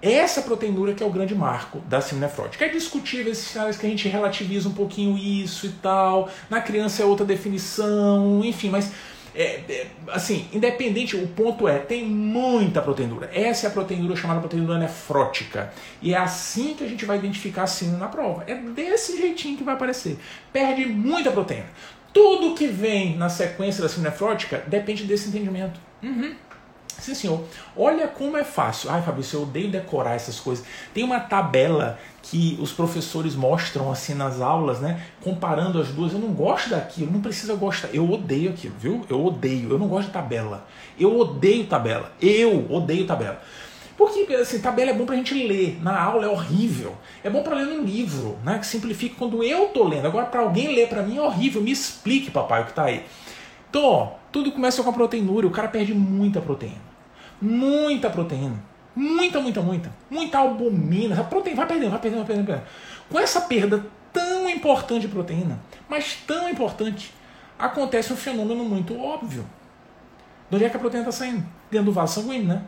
[0.03, 2.65] Essa proteinúria que é o grande marco da síndrome nefrótica.
[2.65, 6.29] É discutível esses sinais que a gente relativiza um pouquinho isso e tal.
[6.49, 8.91] Na criança é outra definição, enfim, mas
[9.33, 13.29] é, é, assim, independente, o ponto é, tem muita proteinúria.
[13.33, 15.73] Essa é a proteinúria chamada proteinúria nefrótica.
[16.01, 18.43] E é assim que a gente vai identificar a síndrome na prova.
[18.45, 20.17] É desse jeitinho que vai aparecer.
[20.51, 21.67] Perde muita proteína.
[22.11, 25.79] Tudo que vem na sequência da síndrome nefrótica depende desse entendimento.
[26.03, 26.35] Uhum.
[26.99, 27.41] Sim, senhor.
[27.75, 28.89] Olha como é fácil.
[28.89, 30.65] Ai, Fabrício, eu odeio decorar essas coisas.
[30.93, 35.01] Tem uma tabela que os professores mostram assim nas aulas, né?
[35.21, 36.13] Comparando as duas.
[36.13, 37.89] Eu não gosto daquilo, não precisa gostar.
[37.93, 39.05] Eu odeio aquilo, viu?
[39.09, 39.71] Eu odeio.
[39.71, 40.65] Eu não gosto de tabela.
[40.97, 42.11] Eu odeio tabela.
[42.21, 43.41] Eu odeio tabela.
[43.97, 45.79] Porque assim, tabela é bom pra gente ler.
[45.81, 46.95] Na aula é horrível.
[47.23, 48.57] É bom para ler no livro, né?
[48.59, 50.07] Que simplifica quando eu tô lendo.
[50.07, 51.61] Agora, para alguém ler para mim é horrível.
[51.61, 53.05] Me explique, papai, o que tá aí.
[53.69, 55.47] Então, ó, tudo começa com a proteinúria.
[55.47, 56.81] O cara perde muita proteína.
[57.39, 58.61] Muita proteína.
[58.95, 59.91] Muita, muita, muita.
[60.09, 61.21] Muita albumina.
[61.21, 62.73] A proteína vai perdendo, vai perdendo, vai perdendo, vai perdendo.
[63.09, 67.13] Com essa perda tão importante de proteína, mas tão importante,
[67.57, 69.45] acontece um fenômeno muito óbvio.
[70.49, 71.45] De onde é que a proteína está saindo?
[71.69, 72.63] Dentro do vaso sanguíneo, né?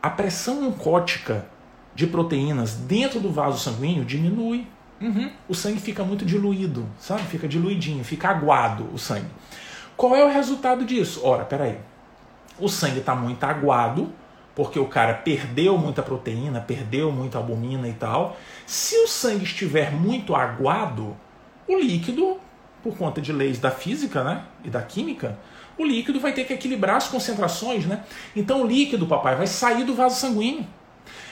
[0.00, 1.46] A pressão oncótica
[1.94, 4.66] de proteínas dentro do vaso sanguíneo diminui.
[5.00, 5.30] Uhum.
[5.48, 7.22] O sangue fica muito diluído, sabe?
[7.22, 9.28] Fica diluidinho, fica aguado o sangue.
[9.96, 11.20] Qual é o resultado disso?
[11.24, 11.78] Ora, peraí.
[12.58, 14.12] O sangue está muito aguado,
[14.54, 18.36] porque o cara perdeu muita proteína, perdeu muita albumina e tal.
[18.66, 21.16] Se o sangue estiver muito aguado,
[21.66, 22.38] o líquido,
[22.82, 25.38] por conta de leis da física né, e da química,
[25.78, 27.86] o líquido vai ter que equilibrar as concentrações.
[27.86, 28.04] Né?
[28.36, 30.66] Então o líquido, papai, vai sair do vaso sanguíneo.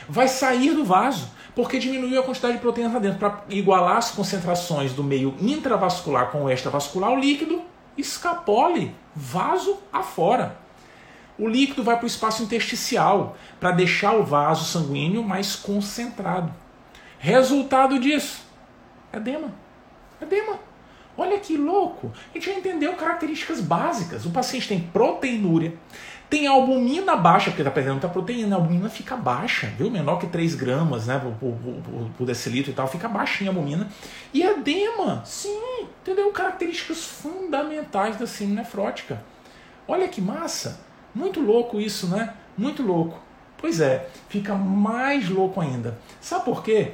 [0.09, 3.19] Vai sair do vaso, porque diminuiu a quantidade de proteína lá dentro.
[3.19, 7.63] Para igualar as concentrações do meio intravascular com o extravascular, o líquido
[8.01, 10.59] escapole, vaso afora.
[11.39, 16.53] O líquido vai para o espaço intersticial para deixar o vaso sanguíneo mais concentrado.
[17.19, 18.45] Resultado disso:
[19.13, 19.53] edema.
[20.21, 20.59] Edema.
[21.17, 22.13] Olha que louco!
[22.31, 24.25] A gente já entendeu características básicas.
[24.25, 25.75] O paciente tem proteinúria,
[26.31, 29.91] tem albumina baixa, porque está perdendo muita proteína, a albumina fica baixa, viu?
[29.91, 33.89] Menor que 3 gramas né, por, por, por, decilitro e tal, fica baixinha a albumina.
[34.33, 36.31] E edema, sim, entendeu?
[36.31, 39.21] Características fundamentais da síndrome nefrótica.
[39.89, 40.81] Olha que massa!
[41.13, 42.33] Muito louco isso, né?
[42.57, 43.21] Muito louco.
[43.59, 45.99] Pois é, fica mais louco ainda.
[46.21, 46.93] Sabe por quê?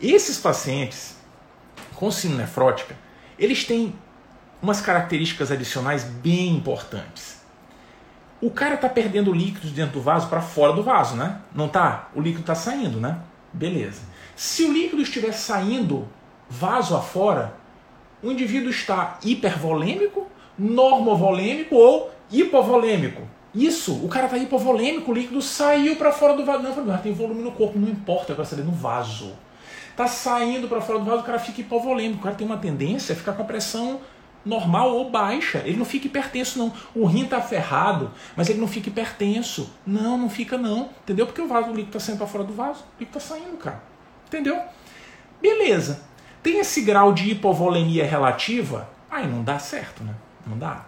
[0.00, 1.16] Esses pacientes
[1.94, 2.96] com síndrome nefrótica,
[3.38, 3.94] eles têm
[4.60, 7.39] umas características adicionais bem importantes.
[8.40, 11.40] O cara está perdendo líquidos dentro do vaso para fora do vaso, né?
[11.54, 12.08] Não tá?
[12.14, 13.18] O líquido está saindo, né?
[13.52, 14.02] Beleza.
[14.34, 16.08] Se o líquido estiver saindo
[16.48, 17.54] vaso afora,
[18.22, 20.26] o indivíduo está hipervolêmico,
[20.58, 23.22] normovolêmico ou hipovolêmico.
[23.54, 26.62] Isso, o cara está hipovolêmico, o líquido saiu para fora do vaso.
[26.62, 29.32] Não, tem volume no corpo, não importa, eu quero saber no vaso.
[29.96, 32.20] Tá saindo para fora do vaso, o cara fica hipovolêmico.
[32.20, 34.00] O cara tem uma tendência a ficar com a pressão
[34.44, 35.62] normal ou baixa.
[35.64, 36.72] Ele não fica hipertenso, não.
[36.94, 39.72] O rim tá ferrado, mas ele não fica hipertenso.
[39.86, 40.90] Não, não fica não.
[41.02, 41.26] Entendeu?
[41.26, 42.80] Porque o vaso, líquido tá saindo para fora do vaso.
[42.80, 43.82] O líquido tá saindo, cara.
[44.26, 44.60] Entendeu?
[45.40, 46.02] Beleza.
[46.42, 50.14] Tem esse grau de hipovolemia relativa, aí não dá certo, né?
[50.46, 50.86] Não dá.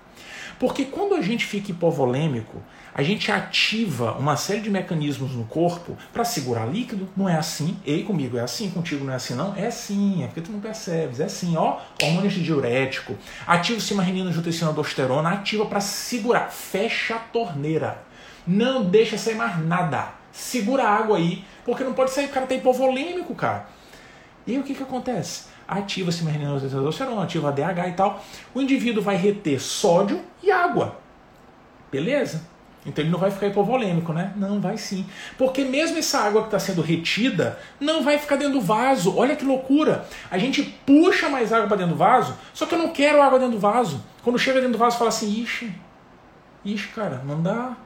[0.58, 2.62] Porque quando a gente fica hipovolêmico,
[2.94, 7.09] a gente ativa uma série de mecanismos no corpo para segurar líquido.
[7.16, 7.78] Não é assim.
[7.87, 9.55] Ei, comigo é assim, contigo não é assim, não?
[9.57, 11.18] É sim, é porque tu não percebes.
[11.18, 11.78] É assim, ó.
[12.02, 16.50] Hormônios de diurético, ativa cimarrenina, angiotensina, aldosterona, ativa para segurar.
[16.50, 18.02] Fecha a torneira.
[18.46, 20.09] Não deixa sair mais nada.
[20.31, 23.68] Segura a água aí, porque não pode sair, o cara tá hipovolêmico, cara.
[24.46, 25.46] E aí o que que acontece?
[25.66, 28.22] Ativa cimarrenina, angiotensina, aldosterona, ativa a DH e tal.
[28.55, 30.98] O indivíduo vai reter sódio e água.
[31.90, 32.51] Beleza?
[32.85, 34.33] Então ele não vai ficar hipovolêmico, né?
[34.37, 35.07] Não, vai sim.
[35.38, 39.16] Porque mesmo essa água que está sendo retida não vai ficar dentro do vaso.
[39.16, 40.05] Olha que loucura.
[40.31, 43.38] A gente puxa mais água para dentro do vaso, só que eu não quero água
[43.38, 44.03] dentro do vaso.
[44.23, 45.73] Quando chega dentro do vaso, fala assim: ixi,
[46.64, 47.77] ixi, cara, não dá.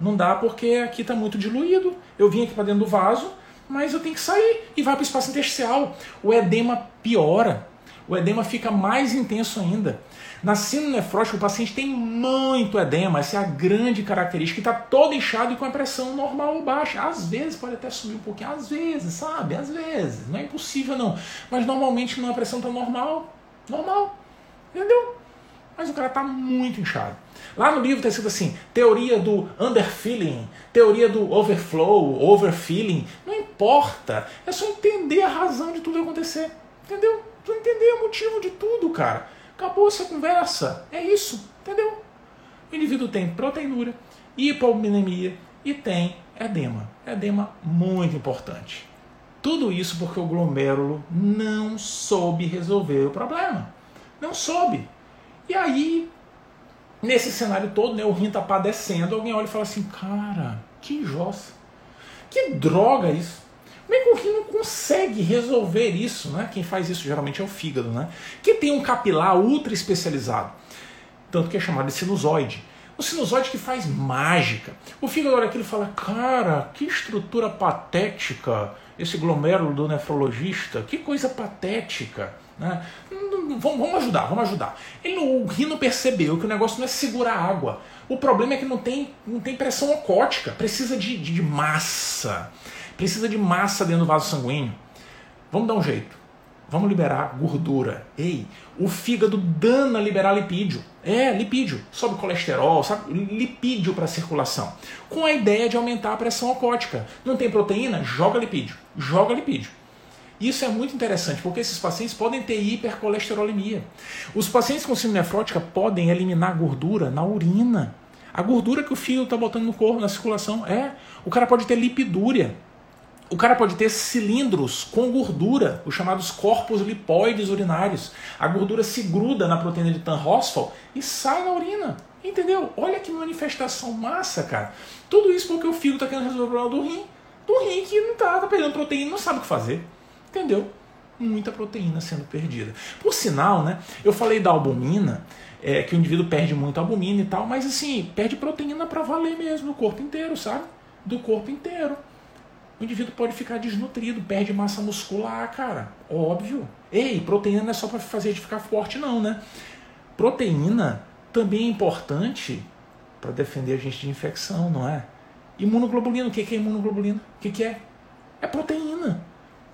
[0.00, 1.94] Não dá porque aqui está muito diluído.
[2.18, 3.32] Eu vim aqui para dentro do vaso,
[3.68, 5.96] mas eu tenho que sair e vai para o espaço intersticial.
[6.22, 7.68] O edema piora.
[8.08, 10.00] O edema fica mais intenso ainda.
[10.42, 15.14] Na síndrome nefrótica, o paciente tem muito edema, essa é a grande característica, está todo
[15.14, 17.00] inchado e com a pressão normal ou baixa.
[17.00, 19.54] Às vezes pode até subir um pouquinho, às vezes, sabe?
[19.54, 21.16] Às vezes, não é impossível não.
[21.48, 23.32] Mas normalmente não a pressão está normal,
[23.68, 24.16] normal,
[24.74, 25.16] entendeu?
[25.76, 27.16] Mas o cara está muito inchado.
[27.56, 33.06] Lá no livro está escrito assim: teoria do underfilling, teoria do overflow, overfilling.
[33.24, 36.50] Não importa, é só entender a razão de tudo acontecer,
[36.84, 37.31] entendeu?
[37.44, 39.28] Tu entender o motivo de tudo, cara.
[39.56, 40.86] Acabou essa conversa.
[40.90, 42.02] É isso, entendeu?
[42.70, 43.94] O indivíduo tem proteinúria,
[44.36, 46.88] hipominemia e tem edema.
[47.06, 48.88] Edema muito importante.
[49.40, 53.74] Tudo isso porque o glomérulo não soube resolver o problema.
[54.20, 54.88] Não soube.
[55.48, 56.08] E aí,
[57.02, 61.04] nesse cenário todo, né, o rim está padecendo, alguém olha e fala assim, cara, que
[61.04, 61.52] jossa.
[62.30, 63.42] Que droga isso.
[63.86, 66.30] Como é que o rim não consegue resolver isso?
[66.30, 66.48] Né?
[66.52, 68.08] Quem faz isso geralmente é o fígado, né?
[68.42, 70.52] que tem um capilar ultra especializado,
[71.30, 72.62] tanto que é chamado de sinusoide.
[72.96, 74.72] O sinusoide que faz mágica.
[75.00, 80.98] O fígado olha aquilo e fala: Cara, que estrutura patética esse glomérulo do nefrologista, que
[80.98, 82.34] coisa patética.
[82.58, 82.84] Né?
[83.58, 84.78] Vamos, ajudar, vamos ajudar.
[85.02, 87.80] Ele, o rim não percebeu que o negócio não é segurar água.
[88.08, 92.52] O problema é que não tem, não tem pressão ocótica, precisa de, de massa.
[92.96, 94.72] Precisa de massa dentro do vaso sanguíneo.
[95.50, 96.22] Vamos dar um jeito.
[96.72, 98.06] Vamos liberar gordura.
[98.16, 98.46] Ei,
[98.78, 100.82] o fígado dana liberar lipídio.
[101.04, 101.82] É, lipídio.
[101.92, 103.12] Sobe colesterol, sabe?
[103.12, 104.72] Lipídio para a circulação.
[105.10, 107.06] Com a ideia de aumentar a pressão ocótica.
[107.26, 108.02] Não tem proteína?
[108.02, 108.74] Joga lipídio.
[108.96, 109.70] Joga lipídio.
[110.40, 113.84] Isso é muito interessante, porque esses pacientes podem ter hipercolesterolemia.
[114.34, 117.94] Os pacientes com síndrome nefrótica podem eliminar gordura na urina.
[118.32, 120.66] A gordura que o fígado está botando no corpo, na circulação.
[120.66, 120.92] É.
[121.24, 122.56] O cara pode ter lipidúria.
[123.32, 128.12] O cara pode ter cilindros com gordura, os chamados corpos lipóides urinários.
[128.38, 131.96] A gordura se gruda na proteína de Tan-Hosfal e sai na urina.
[132.22, 132.70] Entendeu?
[132.76, 134.74] Olha que manifestação massa, cara.
[135.08, 137.04] Tudo isso porque o fígado está querendo resolver o problema do rim.
[137.46, 139.82] Do rim que não está tá perdendo proteína, não sabe o que fazer.
[140.28, 140.70] Entendeu?
[141.18, 142.74] Muita proteína sendo perdida.
[143.00, 143.78] Por sinal, né?
[144.04, 145.26] Eu falei da albumina,
[145.62, 149.38] é, que o indivíduo perde muito albumina e tal, mas assim, perde proteína para valer
[149.38, 150.64] mesmo, do corpo inteiro, sabe?
[151.06, 151.96] Do corpo inteiro
[152.82, 155.92] o indivíduo pode ficar desnutrido, perde massa muscular, cara.
[156.10, 156.68] Óbvio.
[156.90, 159.40] Ei, proteína não é só para fazer gente ficar forte, não, né?
[160.16, 162.60] Proteína também é importante
[163.20, 165.04] para defender a gente de infecção, não é?
[165.60, 167.20] Imunoglobulina, o que é imunoglobulina?
[167.36, 167.78] O que é?
[168.40, 169.24] É proteína.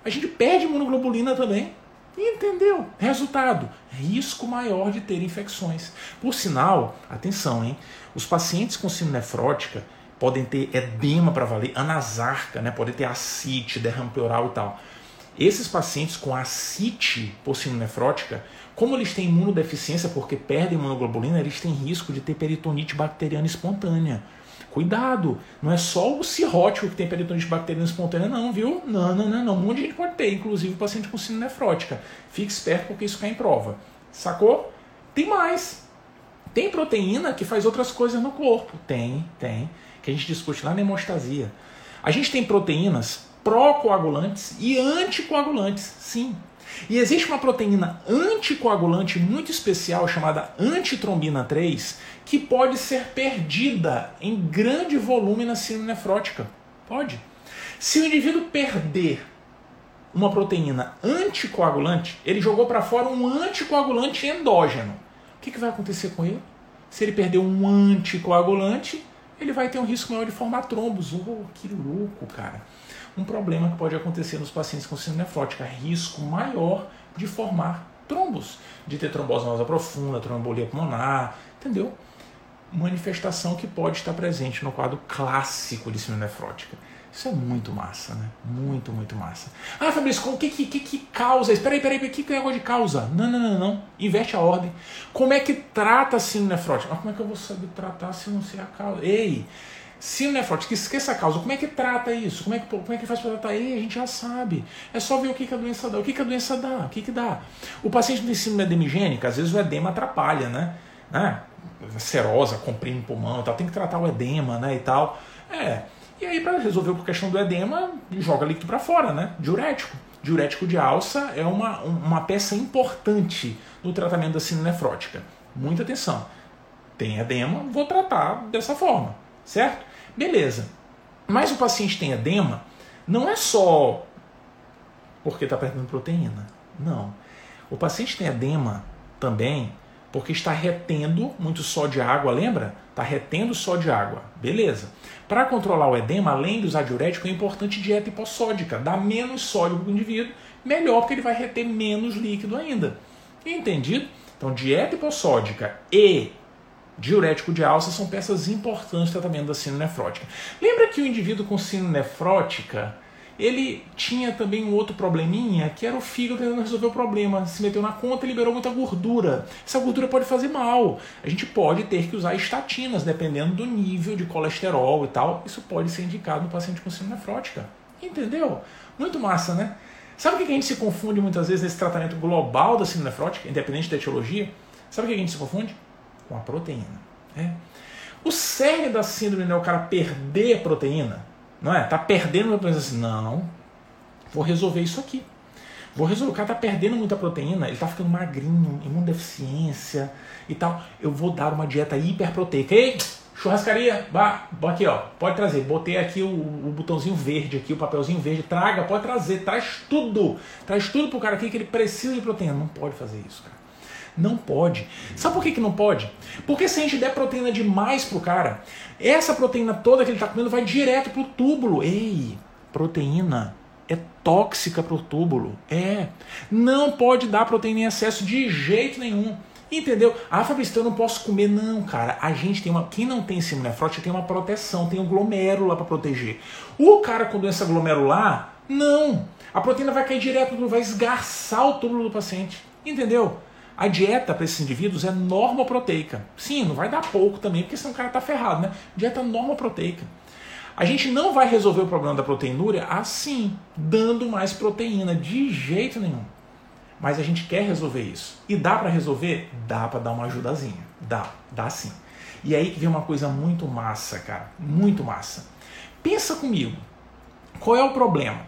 [0.05, 1.73] A gente perde imunoglobulina também.
[2.15, 2.85] Entendeu?
[2.99, 5.93] Resultado: risco maior de ter infecções.
[6.21, 7.75] Por sinal, atenção, hein?
[8.13, 9.83] Os pacientes com síndrome nefrótica
[10.19, 12.69] podem ter edema para valer, anasarca, né?
[12.69, 14.79] podem ter ascite, derrame pleural e tal.
[15.39, 17.33] Esses pacientes com ascite
[17.67, 18.43] nefrótica,
[18.75, 24.21] como eles têm imunodeficiência porque perdem imunoglobulina, eles têm risco de ter peritonite bacteriana espontânea.
[24.71, 28.83] Cuidado, não é só o cirrótico que tem peritonite bacteriana espontânea, não, viu?
[28.85, 29.55] Não, não, não, não.
[29.55, 32.01] Um monte de gente pode ter, inclusive paciente com síndrome nefrótica.
[32.31, 33.77] Fique esperto porque isso cai em prova.
[34.11, 34.71] Sacou?
[35.15, 35.87] Tem mais.
[36.53, 38.77] Tem proteína que faz outras coisas no corpo.
[38.85, 39.69] Tem, tem
[40.01, 41.51] que a gente discute lá na hemostasia.
[42.01, 46.35] A gente tem proteínas pró-coagulantes e anticoagulantes, sim.
[46.89, 54.39] E existe uma proteína anticoagulante muito especial chamada antitrombina 3 que pode ser perdida em
[54.39, 56.47] grande volume na síndrome nefrótica.
[56.87, 57.19] Pode.
[57.79, 59.25] Se o indivíduo perder
[60.13, 64.93] uma proteína anticoagulante, ele jogou para fora um anticoagulante endógeno.
[65.37, 66.41] O que, que vai acontecer com ele?
[66.89, 69.03] Se ele perder um anticoagulante,
[69.39, 71.13] ele vai ter um risco maior de formar trombos.
[71.13, 72.61] Oh, que louco, cara.
[73.17, 78.59] Um problema que pode acontecer nos pacientes com síndrome nefrótica, risco maior de formar trombos,
[78.87, 81.93] de ter trombose venosa profunda, trombolia pulmonar, entendeu?
[82.71, 86.77] Manifestação que pode estar presente no quadro clássico de síndrome nefrótica.
[87.11, 88.25] Isso é muito massa, né?
[88.45, 89.51] Muito, muito massa.
[89.79, 91.61] Ah, Fabrício, o que, que, que, causa isso?
[91.61, 93.09] Peraí, peraí, que, que é negócio de causa?
[93.13, 93.83] Não, não, não, não.
[93.99, 94.71] Inverte a ordem.
[95.11, 96.89] Como é que trata síndrome nefrótica?
[96.91, 99.03] Mas como é que eu vou saber tratar se não sei a causa?
[99.03, 99.45] Ei,
[99.99, 101.39] síndrome nefrótica, esqueça a causa.
[101.39, 102.43] Como é que trata isso?
[102.43, 103.55] Como é que, como é que faz para tratar?
[103.55, 104.63] Ei, a gente já sabe.
[104.93, 105.97] É só ver o que, que a doença dá.
[105.97, 106.85] O que, que a doença dá?
[106.85, 107.39] O que, que dá?
[107.83, 110.75] O paciente tem síndrome edemigênica, às vezes o edema atrapalha, né?
[111.09, 111.41] né?
[111.97, 113.55] Serosa, comprime pulmão e tal.
[113.55, 114.75] Tem que tratar o edema, né?
[114.75, 115.19] E tal.
[115.51, 115.81] É.
[116.21, 119.33] E aí, para resolver a questão do edema, joga líquido para fora, né?
[119.39, 119.95] Diurético.
[120.21, 125.23] Diurético de alça é uma, uma peça importante no tratamento da síndrome nefrótica.
[125.55, 126.25] Muita atenção.
[126.97, 129.85] Tem edema, vou tratar dessa forma, certo?
[130.17, 130.67] Beleza.
[131.25, 132.63] Mas o paciente tem edema,
[133.07, 134.05] não é só
[135.23, 136.47] porque está perdendo proteína.
[136.77, 137.13] Não.
[137.69, 138.83] O paciente tem edema
[139.19, 139.71] também
[140.11, 142.75] porque está retendo muito só de água, lembra?
[142.89, 144.23] Está retendo só de água.
[144.37, 144.89] Beleza.
[145.27, 148.79] Para controlar o edema, além de usar diurético, é importante dieta hipossódica.
[148.79, 150.33] Dá menos sódio para o indivíduo,
[150.65, 152.97] melhor porque ele vai reter menos líquido ainda.
[153.45, 154.07] Entendido?
[154.37, 156.31] Então, dieta hipossódica e
[156.97, 160.25] diurético de alça são peças importantes no tratamento da síndrome nefrótica.
[160.61, 162.95] Lembra que o indivíduo com síndrome nefrótica
[163.39, 167.45] ele tinha também um outro probleminha, que era o fígado tentando resolver o problema.
[167.45, 169.47] Se meteu na conta e liberou muita gordura.
[169.65, 170.99] Essa gordura pode fazer mal.
[171.23, 175.41] A gente pode ter que usar estatinas, dependendo do nível de colesterol e tal.
[175.45, 177.65] Isso pode ser indicado no paciente com síndrome nefrótica.
[178.03, 178.61] Entendeu?
[178.97, 179.77] Muito massa, né?
[180.17, 183.47] Sabe o que a gente se confunde muitas vezes nesse tratamento global da síndrome nefrótica,
[183.47, 184.49] independente da etiologia?
[184.91, 185.73] Sabe o que a gente se confunde?
[186.27, 186.83] Com a proteína.
[187.37, 187.51] É.
[188.21, 191.25] O cerne da síndrome é o cara perder proteína,
[191.61, 191.83] não é?
[191.83, 192.79] Tá perdendo muita proteína.
[192.79, 193.43] Assim, não,
[194.33, 195.23] vou resolver isso aqui.
[195.95, 196.31] Vou resolver.
[196.31, 200.11] O cara tá perdendo muita proteína, ele tá ficando magrinho, imunodeficiência
[200.47, 200.81] e tal.
[201.01, 202.73] Eu vou dar uma dieta hiperproteica.
[202.73, 202.97] Ei,
[203.35, 205.61] churrascaria, bah, aqui ó, pode trazer.
[205.61, 208.43] Botei aqui o, o, botãozinho verde, aqui o papelzinho verde.
[208.43, 210.37] Traga, pode trazer, traz tudo.
[210.65, 212.53] Traz tudo pro cara aqui que ele precisa de proteína.
[212.53, 213.58] Não pode fazer isso, cara.
[214.17, 214.87] Não pode.
[215.15, 216.11] Sabe por que, que não pode?
[216.45, 218.61] Porque se a gente der proteína demais pro cara,
[218.99, 221.83] essa proteína toda que ele está comendo vai direto pro túbulo.
[221.83, 222.37] Ei,
[222.71, 223.55] proteína
[223.87, 225.57] é tóxica pro túbulo.
[225.69, 226.07] É.
[226.51, 229.35] Não pode dar proteína em excesso de jeito nenhum.
[229.71, 230.15] Entendeu?
[230.31, 231.47] Ah, Fabrício, eu não posso comer.
[231.47, 232.17] Não, cara.
[232.21, 232.87] A gente tem uma.
[232.87, 235.07] Quem não tem nefrótica tem uma proteção, tem um
[235.75, 236.39] para proteger.
[236.77, 239.25] O cara com doença glomerular, não.
[239.53, 242.63] A proteína vai cair direto, vai esgarçar o túbulo do paciente.
[242.85, 243.37] Entendeu?
[243.79, 246.25] A dieta para esses indivíduos é normoproteica.
[246.35, 248.73] Sim, não vai dar pouco também, porque senão o cara está ferrado, né?
[248.93, 250.03] Dieta normoproteica.
[250.75, 255.97] A gente não vai resolver o problema da proteinúria assim, dando mais proteína, de jeito
[255.97, 256.25] nenhum.
[256.99, 258.43] Mas a gente quer resolver isso.
[258.49, 259.49] E dá para resolver?
[259.65, 260.85] Dá para dar uma ajudazinha.
[260.99, 261.93] Dá, dá sim.
[262.43, 264.51] E aí que vem uma coisa muito massa, cara.
[264.59, 265.45] Muito massa.
[266.03, 266.75] Pensa comigo.
[267.61, 268.41] Qual é o problema?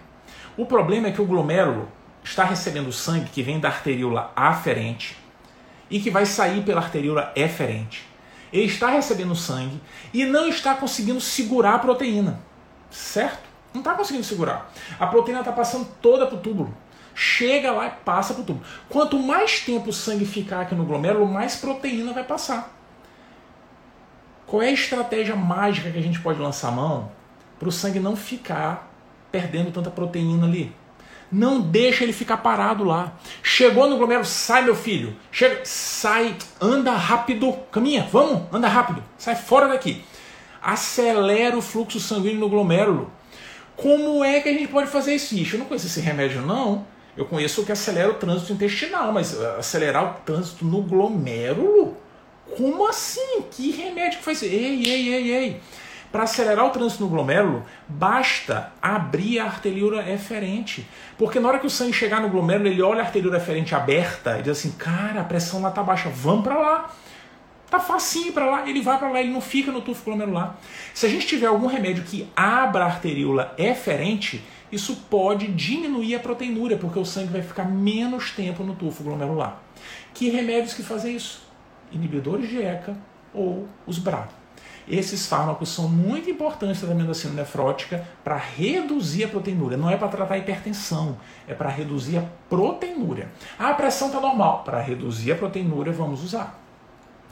[0.57, 1.87] O problema é que o glomérulo
[2.21, 5.20] está recebendo sangue que vem da arteríola aferente
[5.91, 8.07] e que vai sair pela arteríola eferente.
[8.51, 9.79] Ele está recebendo sangue
[10.13, 12.39] e não está conseguindo segurar a proteína.
[12.89, 13.49] Certo?
[13.73, 14.71] Não está conseguindo segurar.
[14.99, 16.75] A proteína está passando toda para o túbulo.
[17.13, 18.65] Chega lá e passa para o túbulo.
[18.89, 22.73] Quanto mais tempo o sangue ficar aqui no glomérulo, mais proteína vai passar.
[24.45, 27.11] Qual é a estratégia mágica que a gente pode lançar a mão
[27.59, 28.91] para o sangue não ficar
[29.31, 30.73] perdendo tanta proteína ali?
[31.31, 33.13] Não deixa ele ficar parado lá.
[33.41, 35.15] Chegou no glomérulo, sai meu filho.
[35.31, 40.03] Chega, sai, anda rápido, caminha, vamos, anda rápido, sai fora daqui.
[40.61, 43.11] Acelera o fluxo sanguíneo no glomérulo.
[43.75, 45.33] Como é que a gente pode fazer isso?
[45.33, 46.85] Ixi, eu não conheço esse remédio não.
[47.15, 51.97] Eu conheço o que acelera o trânsito intestinal, mas uh, acelerar o trânsito no glomérulo?
[52.55, 53.41] Como assim?
[53.51, 54.43] Que remédio que faz?
[54.43, 55.61] Ei, ei, ei, ei.
[56.11, 60.87] Para acelerar o trânsito no glomérulo, basta abrir a arteriura eferente.
[61.17, 64.37] Porque na hora que o sangue chegar no glomérulo, ele olha a arteriura eferente aberta
[64.37, 66.93] e diz assim: cara, a pressão lá tá baixa, vamos para lá.
[67.69, 70.57] Tá facinho para lá, ele vai para lá, ele não fica no tufo glomerular.
[70.93, 76.19] Se a gente tiver algum remédio que abra a arteríola eferente, isso pode diminuir a
[76.19, 79.57] proteinúria, porque o sangue vai ficar menos tempo no tufo glomerular.
[80.13, 81.49] Que remédios que fazem isso?
[81.91, 82.95] inibidores de ECA
[83.33, 84.27] ou os BRA.
[84.87, 89.77] Esses fármacos são muito importantes no tratamento da síndrome nefrótica para reduzir a proteinúria.
[89.77, 91.17] Não é para tratar a hipertensão,
[91.47, 93.29] é para reduzir a proteinúria.
[93.57, 94.63] Ah, a pressão está normal.
[94.63, 96.59] Para reduzir a proteinúria, vamos usar.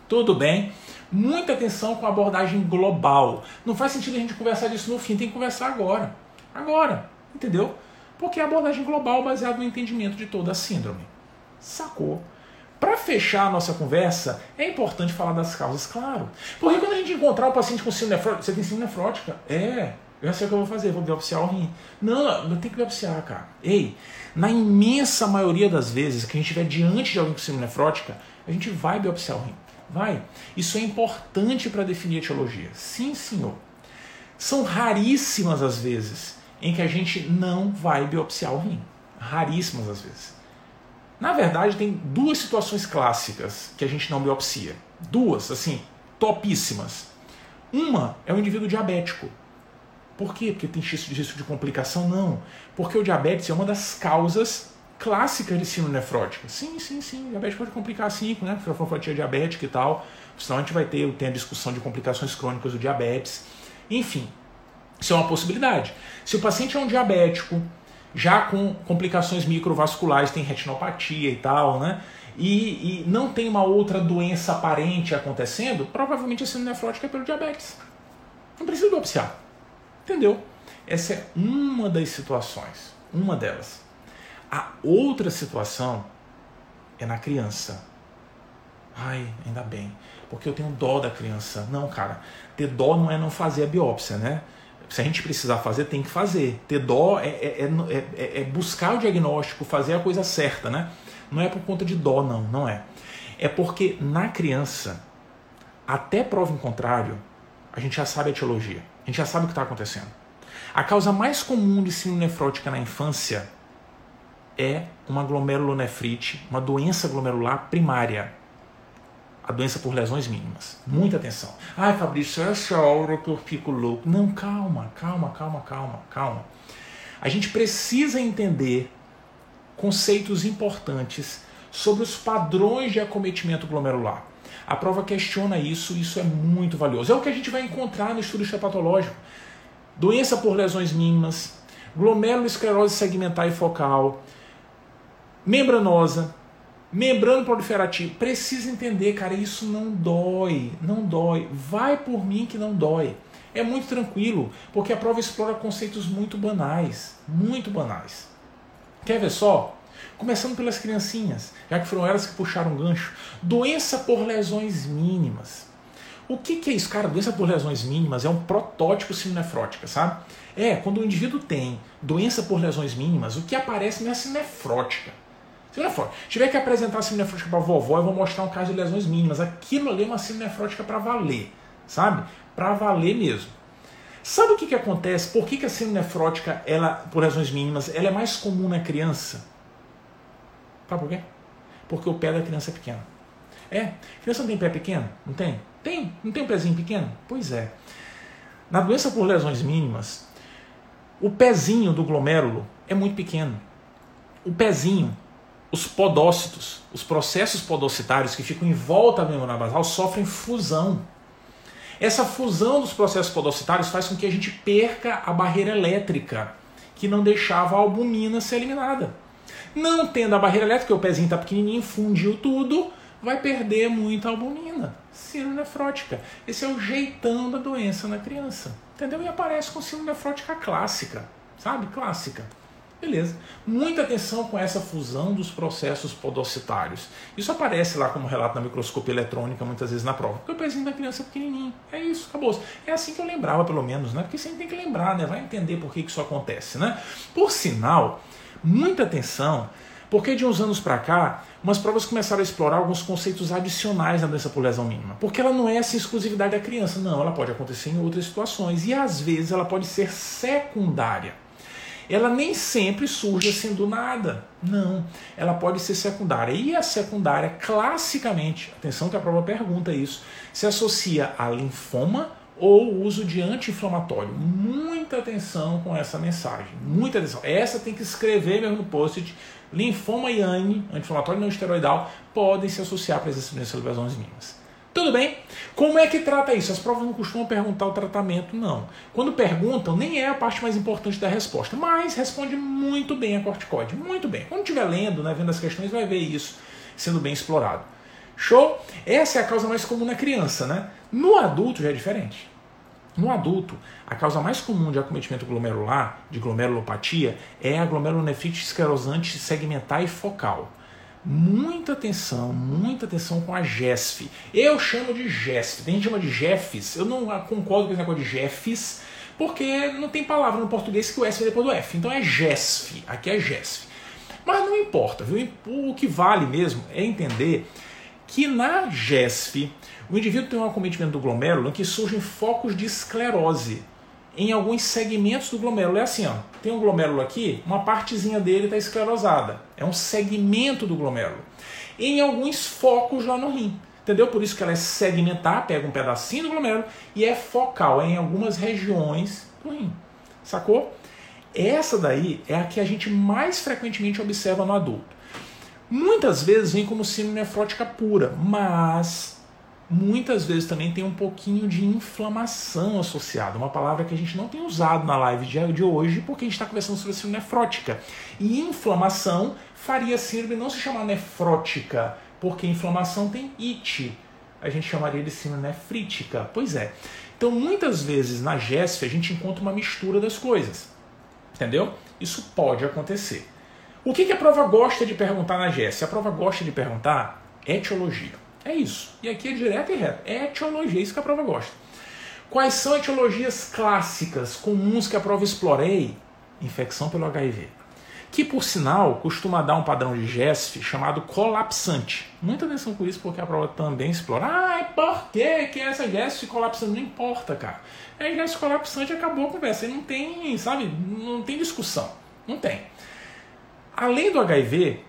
[0.08, 0.72] Tudo bem?
[1.12, 3.44] Muita atenção com a abordagem global.
[3.66, 6.16] Não faz sentido a gente conversar disso no fim, tem que conversar agora.
[6.54, 7.76] Agora, entendeu?
[8.18, 11.02] Porque é a abordagem global baseada no entendimento de toda a síndrome.
[11.60, 12.22] Sacou?
[12.80, 16.30] Para fechar a nossa conversa, é importante falar das causas, claro.
[16.60, 19.36] Porque quando a gente encontrar o paciente com síndrome nefrótica, você tem síndrome nefrótica?
[19.50, 21.70] É, eu sei o que eu vou fazer, vou biopsiar o rim.
[22.02, 23.48] Não, não tem que biopsiar, cara.
[23.62, 23.98] Ei,
[24.36, 28.18] na imensa maioria das vezes que a gente estiver diante de alguém com síndrome nefrótica,
[28.48, 29.56] a gente vai biopsiar o rim.
[29.90, 30.22] Vai.
[30.56, 32.70] Isso é importante para definir a etiologia.
[32.74, 33.56] Sim, senhor.
[34.38, 38.82] São raríssimas as vezes em que a gente não vai biopsiar o rim.
[39.20, 40.39] Raríssimas as vezes.
[41.20, 44.76] Na verdade, tem duas situações clássicas que a gente não biopsia.
[45.12, 45.82] Duas, assim,
[46.18, 47.08] topíssimas.
[47.72, 49.30] Uma é o indivíduo diabético.
[50.18, 50.52] Por quê?
[50.52, 52.10] Porque tem risco de, complicação?
[52.10, 52.42] Não.
[52.76, 56.48] Porque o diabetes é uma das causas clássicas de síndrome nefrótica.
[56.50, 57.30] Sim, sim, sim.
[57.30, 58.60] Diabetes pode complicar sim, né?
[58.90, 60.06] Fatia diabética e tal.
[60.38, 63.46] Senão a gente vai ter tem a discussão de complicações crônicas do diabetes.
[63.90, 64.28] Enfim,
[65.00, 65.94] isso é uma possibilidade.
[66.26, 67.62] Se o paciente é um diabético,
[68.14, 72.02] já com complicações microvasculares, tem retinopatia e tal, né?
[72.38, 77.26] E, e, não tem uma outra doença aparente acontecendo, provavelmente a síndrome nefrótica é pelo
[77.26, 77.78] diabetes.
[78.58, 79.36] Não precisa biopsiar.
[80.04, 80.42] Entendeu?
[80.88, 83.82] Essa é uma das situações, uma delas.
[84.50, 86.06] A outra situação
[86.98, 87.86] é na criança.
[88.96, 89.96] Ai, ainda bem,
[90.30, 91.68] porque eu tenho dó da criança.
[91.70, 92.22] Não, cara,
[92.58, 94.42] ter dó não é não fazer a biópsia, né?
[94.90, 96.60] Se a gente precisar fazer, tem que fazer.
[96.68, 97.70] Ter dó é, é,
[98.18, 100.90] é, é, buscar o diagnóstico, fazer a coisa certa, né?
[101.32, 102.84] Não é por conta de dó, não, não é.
[103.38, 105.06] É porque na criança,
[105.88, 107.18] até prova em contrário,
[107.72, 110.08] a gente já sabe a etiologia, a gente já sabe o que está acontecendo.
[110.74, 113.48] A causa mais comum de síndrome nefrótica na infância
[114.58, 118.34] é uma glomerulonefrite, uma doença glomerular primária
[119.50, 120.78] a doença por lesões mínimas.
[120.86, 121.50] Muita atenção.
[121.76, 124.08] Ai, Fabrício, essa hora que eu fico louco.
[124.08, 126.46] Não, calma, calma, calma, calma, calma.
[127.20, 128.92] A gente precisa entender
[129.76, 131.42] conceitos importantes
[131.72, 134.24] sobre os padrões de acometimento glomerular.
[134.68, 137.12] A prova questiona isso, isso é muito valioso.
[137.12, 139.16] É o que a gente vai encontrar no estudo histopatológico.
[139.96, 141.58] Doença por lesões mínimas,
[141.98, 144.22] glomerulosclerose segmentar e focal,
[145.44, 146.36] membranosa,
[146.92, 151.48] Membrana proliferativa, precisa entender, cara, isso não dói, não dói.
[151.52, 153.16] Vai por mim que não dói.
[153.54, 158.28] É muito tranquilo, porque a prova explora conceitos muito banais, muito banais.
[159.06, 159.78] Quer ver só?
[160.18, 163.14] Começando pelas criancinhas, já que foram elas que puxaram o gancho.
[163.42, 165.68] Doença por lesões mínimas.
[166.28, 167.08] O que, que é isso, cara?
[167.08, 170.24] Doença por lesões mínimas é um protótipo nefrótica, sabe?
[170.56, 175.29] É, quando o indivíduo tem doença por lesões mínimas, o que aparece não é.
[175.72, 176.18] Síndrome nefrótica.
[176.24, 178.80] Se tiver que apresentar a síndrome nefrótica para vovó, eu vou mostrar um caso de
[178.80, 179.40] lesões mínimas.
[179.40, 181.54] Aquilo ali é uma síndrome nefrótica para valer,
[181.88, 182.28] sabe?
[182.56, 183.50] Para valer mesmo.
[184.24, 185.30] Sabe o que, que acontece?
[185.30, 188.80] Por que, que a síndrome nefrótica, ela, por razões mínimas, ela é mais comum na
[188.80, 189.46] criança?
[190.88, 191.20] Sabe por quê?
[191.88, 193.00] Porque o pé da criança é pequeno.
[193.72, 195.08] É, criança não tem pé pequeno?
[195.26, 195.60] Não tem?
[195.84, 197.12] Tem, não tem um pezinho pequeno?
[197.28, 197.72] Pois é.
[198.70, 200.28] Na doença por lesões mínimas,
[201.22, 203.60] o pezinho do glomérulo é muito pequeno.
[204.46, 205.16] O pezinho,
[205.72, 211.02] os podócitos, os processos podocitários que ficam em volta da membrana basal sofrem fusão.
[212.00, 216.56] Essa fusão dos processos podocitários faz com que a gente perca a barreira elétrica
[216.96, 219.14] que não deixava a albumina ser eliminada.
[219.76, 222.92] Não tendo a barreira elétrica, o pezinho está pequenininho, fundiu tudo,
[223.22, 224.96] vai perder muita albumina.
[225.12, 226.20] Síndrome nefrótica.
[226.48, 228.76] Esse é o jeitão da doença na criança.
[228.96, 229.22] Entendeu?
[229.22, 231.26] E aparece com síndrome nefrótica clássica.
[231.58, 231.88] Sabe?
[231.88, 232.46] Clássica.
[233.02, 233.36] Beleza.
[233.66, 237.08] Muita atenção com essa fusão dos processos podocitários.
[237.38, 240.40] Isso aparece lá como relato na microscopia eletrônica, muitas vezes na prova.
[240.40, 241.74] Porque o pezinho da criança é pequenininho.
[241.92, 242.62] É isso, acabou.
[242.86, 244.24] É assim que eu lembrava, pelo menos, né?
[244.24, 245.26] Porque sempre tem que lembrar, né?
[245.26, 247.02] Vai entender por que isso acontece, né?
[247.34, 248.22] Por sinal,
[248.64, 249.70] muita atenção
[250.10, 254.28] porque de uns anos para cá, umas provas começaram a explorar alguns conceitos adicionais na
[254.28, 255.16] doença por lesão mínima.
[255.20, 258.86] Porque ela não é essa exclusividade da criança, não, ela pode acontecer em outras situações
[258.86, 261.36] e às vezes ela pode ser secundária.
[262.10, 264.44] Ela nem sempre surge assim do nada.
[264.64, 265.06] Não,
[265.38, 266.54] ela pode ser secundária.
[266.54, 273.04] E a secundária, classicamente, atenção que a prova pergunta isso, se associa a linfoma ou
[273.04, 274.34] uso de anti-inflamatório.
[274.34, 277.40] Muita atenção com essa mensagem, muita atenção.
[277.44, 279.34] Essa tem que escrever mesmo no post-it
[279.72, 284.59] linfoma e ANE, anti-inflamatório não esteroidal, podem se associar para essas doenças lesões mínimas.
[285.00, 285.38] Tudo bem?
[285.78, 286.74] Como é que trata isso?
[286.74, 288.86] As provas não costumam perguntar o tratamento, não.
[289.14, 293.42] Quando perguntam, nem é a parte mais importante da resposta, mas responde muito bem a
[293.42, 293.96] corticoide.
[293.96, 294.46] Muito bem.
[294.50, 296.58] Quando estiver lendo, né, vendo as questões, vai ver isso
[296.98, 297.84] sendo bem explorado.
[298.36, 298.78] Show?
[299.06, 300.90] Essa é a causa mais comum na criança, né?
[301.10, 302.50] No adulto já é diferente.
[303.16, 309.40] No adulto, a causa mais comum de acometimento glomerular, de glomerulopatia, é a glomerulonefrite esclerosante
[309.40, 310.70] segmentar e focal.
[311.26, 314.32] Muita atenção, muita atenção com a GESF.
[314.54, 318.00] Eu chamo de GESF, tem gente que chama de GEFs, eu não concordo com esse
[318.00, 319.02] negócio de GEFs,
[319.38, 322.22] porque não tem palavra no português que o S vem depois do F, então é
[322.22, 323.88] GESF, aqui é GESF.
[324.46, 325.50] Mas não importa, viu?
[325.66, 327.70] o que vale mesmo é entender
[328.26, 329.70] que na GESF
[330.10, 333.84] o indivíduo tem um acometimento do glomérulo em que surgem focos de esclerose
[334.40, 335.98] em alguns segmentos do glomérulo.
[335.98, 336.34] É assim, ó,
[336.64, 339.60] tem um glomérulo aqui, uma partezinha dele está esclerosada.
[339.76, 341.42] É um segmento do glomérulo.
[342.00, 343.78] Em alguns focos lá no rim.
[344.02, 344.28] Entendeu?
[344.28, 348.08] Por isso que ela é segmentar, pega um pedacinho do glomérulo e é focal, é
[348.08, 349.92] em algumas regiões do rim.
[350.42, 350.94] Sacou?
[351.54, 355.04] Essa daí é a que a gente mais frequentemente observa no adulto.
[355.90, 359.39] Muitas vezes vem como síndrome nefrótica pura, mas
[359.90, 364.48] muitas vezes também tem um pouquinho de inflamação associada, uma palavra que a gente não
[364.48, 368.00] tem usado na live de hoje porque a gente está conversando sobre a síndrome nefrótica.
[368.40, 374.16] E inflamação faria a síndrome não se chamar nefrótica, porque inflamação tem it.
[374.62, 376.50] A gente chamaria de síndrome nefrítica.
[376.54, 376.94] Pois é.
[377.38, 380.90] Então, muitas vezes na GESF a gente encontra uma mistura das coisas.
[381.56, 381.94] Entendeu?
[382.20, 383.48] Isso pode acontecer.
[384.04, 386.04] O que, que a prova gosta de perguntar na GESF?
[386.04, 388.49] A prova gosta de perguntar etiologia.
[388.64, 389.12] É isso.
[389.24, 390.22] E aqui é direto e reto.
[390.26, 391.72] É etiologia, isso que a prova gosta.
[392.50, 396.18] Quais são etiologias clássicas, comuns que a prova explorei?
[396.62, 397.68] Infecção pelo HIV.
[398.32, 402.30] Que, por sinal, costuma dar um padrão de GESF chamado colapsante.
[402.42, 404.46] Muita atenção com isso, porque a prova também explora.
[404.46, 406.92] Ah, é por que, que essa GESF colapsante?
[406.92, 407.82] Não importa, cara.
[408.20, 409.88] É GESF colapsante acabou a conversa.
[409.88, 412.12] Não tem, sabe, não tem discussão.
[412.48, 412.82] Não tem.
[413.96, 415.04] Além do HIV,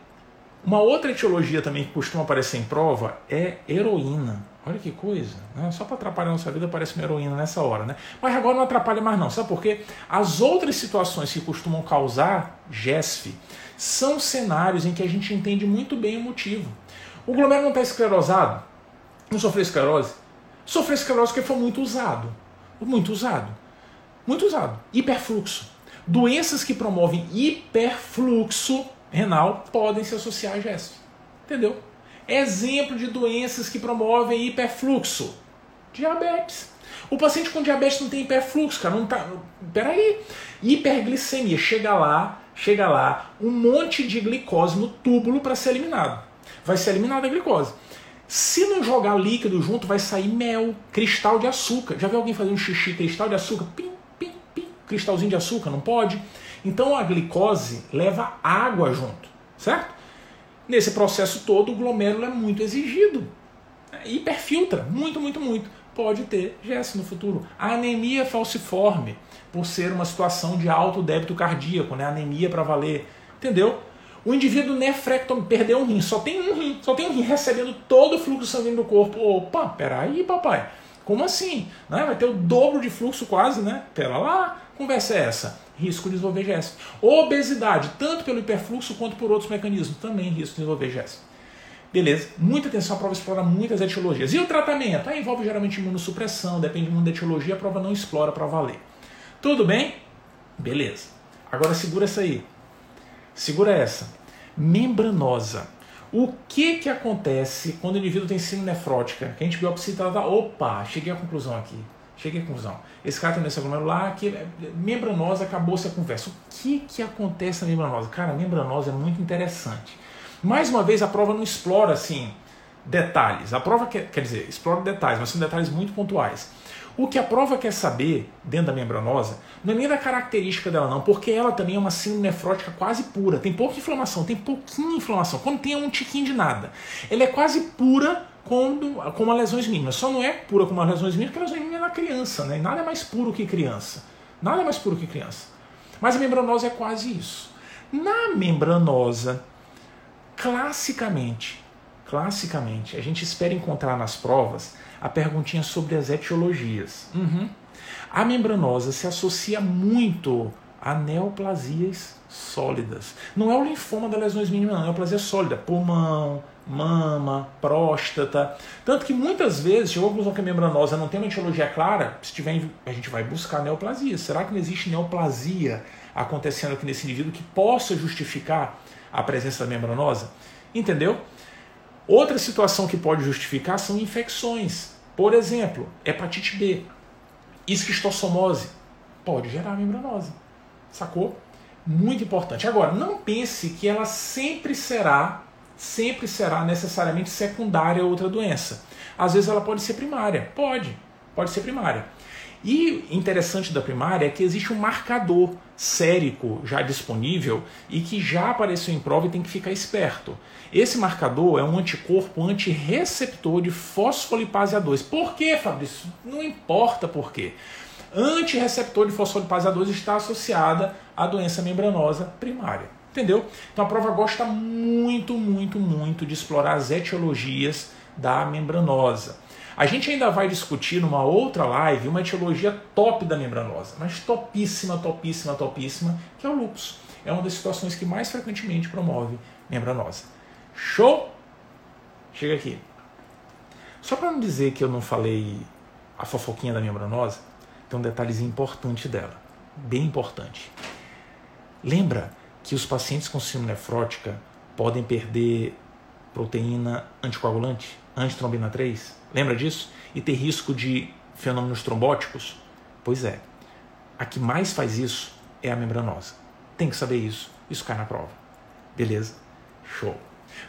[0.64, 4.44] uma outra etiologia também que costuma aparecer em prova é heroína.
[4.66, 5.70] Olha que coisa, né?
[5.70, 7.96] Só para atrapalhar a nossa vida parece uma heroína nessa hora, né?
[8.20, 9.80] Mas agora não atrapalha mais não, sabe por quê?
[10.08, 13.34] As outras situações que costumam causar GESF
[13.76, 16.70] são cenários em que a gente entende muito bem o motivo.
[17.26, 18.62] O glomérulo não está esclerosado,
[19.30, 20.12] não sofreu esclerose?
[20.66, 22.30] Sofreu esclerose porque foi muito usado.
[22.80, 23.50] Muito usado.
[24.26, 24.78] Muito usado.
[24.92, 25.70] Hiperfluxo.
[26.06, 30.94] Doenças que promovem hiperfluxo renal podem se associar a GESF.
[31.44, 31.76] Entendeu?
[32.28, 35.34] Exemplo de doenças que promovem hiperfluxo.
[35.92, 36.70] Diabetes.
[37.10, 38.94] O paciente com diabetes não tem hiperfluxo, cara.
[38.94, 39.26] Não tá.
[39.72, 40.20] Peraí.
[40.62, 41.58] Hiperglicemia.
[41.58, 46.22] Chega lá, chega lá, um monte de glicose no túbulo para ser eliminado.
[46.64, 47.72] Vai ser eliminada a glicose.
[48.28, 51.98] Se não jogar líquido junto, vai sair mel, cristal de açúcar.
[51.98, 53.66] Já viu alguém fazer um xixi cristal de açúcar?
[53.74, 53.90] Pim,
[54.20, 54.68] pim, pim.
[54.86, 56.22] Cristalzinho de açúcar, não pode?
[56.64, 59.94] Então a glicose leva água junto, certo?
[60.68, 63.26] Nesse processo todo, o glomérulo é muito exigido.
[64.04, 65.68] Hiperfiltra, muito, muito, muito.
[65.94, 67.44] pode ter GES no futuro.
[67.58, 69.18] A anemia falciforme,
[69.52, 72.04] por ser uma situação de alto débito cardíaco, né?
[72.04, 73.06] anemia para valer,
[73.36, 73.80] entendeu?
[74.24, 77.74] O indivíduo nefrectomia, perdeu um rim, só tem um rim, só tem um rim recebendo
[77.88, 79.18] todo o fluxo sanguíneo do corpo.
[79.18, 80.68] Opa, peraí, papai,
[81.10, 81.66] como assim?
[81.88, 82.04] Né?
[82.04, 83.82] Vai ter o dobro de fluxo quase, né?
[83.92, 85.60] Pera lá, conversa é essa?
[85.76, 86.76] Risco de desenvolver GES.
[87.02, 91.20] Obesidade, tanto pelo hiperfluxo quanto por outros mecanismos, também risco de desenvolver GES.
[91.92, 94.32] Beleza, muita atenção, a prova explora muitas etiologias.
[94.32, 95.10] E o tratamento?
[95.10, 98.78] Envolve geralmente imunossupressão, depende muito da etiologia, a prova não explora para valer.
[99.42, 99.96] Tudo bem?
[100.56, 101.08] Beleza.
[101.50, 102.44] Agora segura essa aí.
[103.34, 104.14] Segura essa.
[104.56, 105.66] Membranosa.
[106.12, 109.34] O que que acontece quando o indivíduo tem síndrome nefrótica?
[109.38, 111.78] Que a gente biopsia e tá, opa, cheguei à conclusão aqui.
[112.16, 112.76] Cheguei à conclusão.
[113.04, 116.30] Esse cara tem doença glomerular, que é membranosa, acabou-se a conversa.
[116.30, 118.08] O que que acontece na membranosa?
[118.08, 119.96] Cara, a membranosa é muito interessante.
[120.42, 122.32] Mais uma vez, a prova não explora assim
[122.84, 123.54] detalhes.
[123.54, 126.50] A prova quer, quer dizer, explora detalhes, mas são detalhes muito pontuais.
[126.96, 130.88] O que a prova quer saber dentro da membranosa não é nem da característica dela,
[130.88, 133.38] não, porque ela também é uma síndrome nefrótica quase pura.
[133.38, 135.38] Tem pouca inflamação, tem pouquinha inflamação.
[135.40, 136.72] Quando tem um tiquinho de nada.
[137.10, 139.94] Ela é quase pura como, como lesões mínimas.
[139.94, 142.44] Só não é pura como as lesões mínimas, porque a lesões mínimas é na criança,
[142.46, 142.58] né?
[142.58, 144.04] nada é mais puro que criança.
[144.42, 145.48] Nada é mais puro que criança.
[146.00, 147.50] Mas a membranosa é quase isso.
[147.92, 149.44] Na membranosa,
[150.36, 151.62] classicamente,
[152.06, 157.08] classicamente, a gente espera encontrar nas provas a perguntinha sobre as etiologias.
[157.14, 157.48] Uhum.
[158.12, 163.14] A membranosa se associa muito a neoplasias sólidas.
[163.36, 165.56] Não é o linfoma das lesões mínimas, não, é neoplasia sólida.
[165.56, 168.56] Pulmão, mama, próstata.
[168.84, 172.18] Tanto que muitas vezes chegou a conclusão que a membranosa não tem uma etiologia clara,
[172.22, 174.16] se tiver, a gente vai buscar neoplasia.
[174.16, 175.84] Será que não existe neoplasia
[176.14, 178.78] acontecendo aqui nesse indivíduo que possa justificar
[179.12, 180.30] a presença da membranosa?
[180.74, 181.20] Entendeu?
[182.06, 184.92] Outra situação que pode justificar são infecções.
[185.16, 186.82] Por exemplo, hepatite B,
[187.66, 188.68] esquistossomose,
[189.24, 190.32] pode gerar membranose.
[190.90, 191.38] Sacou?
[191.86, 192.66] Muito importante.
[192.66, 195.42] Agora, não pense que ela sempre será,
[195.76, 198.84] sempre será necessariamente secundária a outra doença.
[199.16, 200.50] Às vezes ela pode ser primária.
[200.54, 200.96] Pode,
[201.34, 202.06] pode ser primária.
[202.62, 208.50] E interessante da primária é que existe um marcador sérico já disponível e que já
[208.50, 210.36] apareceu em prova e tem que ficar esperto.
[210.70, 215.08] Esse marcador é um anticorpo antirreceptor de fosfolipase A2.
[215.08, 216.12] Por quê, Fabrício?
[216.22, 217.54] Não importa por quê.
[218.14, 222.90] Antirreceptor de fosfolipase A2 está associada à doença membranosa primária.
[223.10, 223.46] Entendeu?
[223.72, 229.38] Então a prova gosta muito, muito, muito de explorar as etiologias da membranosa.
[229.80, 234.98] A gente ainda vai discutir numa outra live uma etiologia top da membranosa, mas topíssima,
[234.98, 236.98] topíssima, topíssima, que é o lúpus.
[237.24, 239.38] É uma das situações que mais frequentemente promove
[239.70, 240.24] membranosa.
[240.74, 241.34] Show?
[242.34, 242.78] Chega aqui.
[244.02, 245.58] Só para não dizer que eu não falei
[246.18, 247.38] a fofoquinha da membranosa,
[247.88, 249.40] tem um detalhezinho importante dela,
[249.78, 250.70] bem importante.
[251.82, 252.30] Lembra
[252.62, 254.38] que os pacientes com síndrome nefrótica
[254.76, 255.74] podem perder
[256.34, 259.19] proteína anticoagulante, antitrombina 3?
[259.32, 259.90] Lembra disso?
[260.14, 262.56] E ter risco de fenômenos trombóticos?
[263.04, 263.40] Pois é.
[264.18, 266.34] A que mais faz isso é a membranosa.
[266.76, 267.50] Tem que saber isso.
[267.70, 268.30] Isso cai na prova.
[268.96, 269.34] Beleza?
[269.98, 270.16] Show.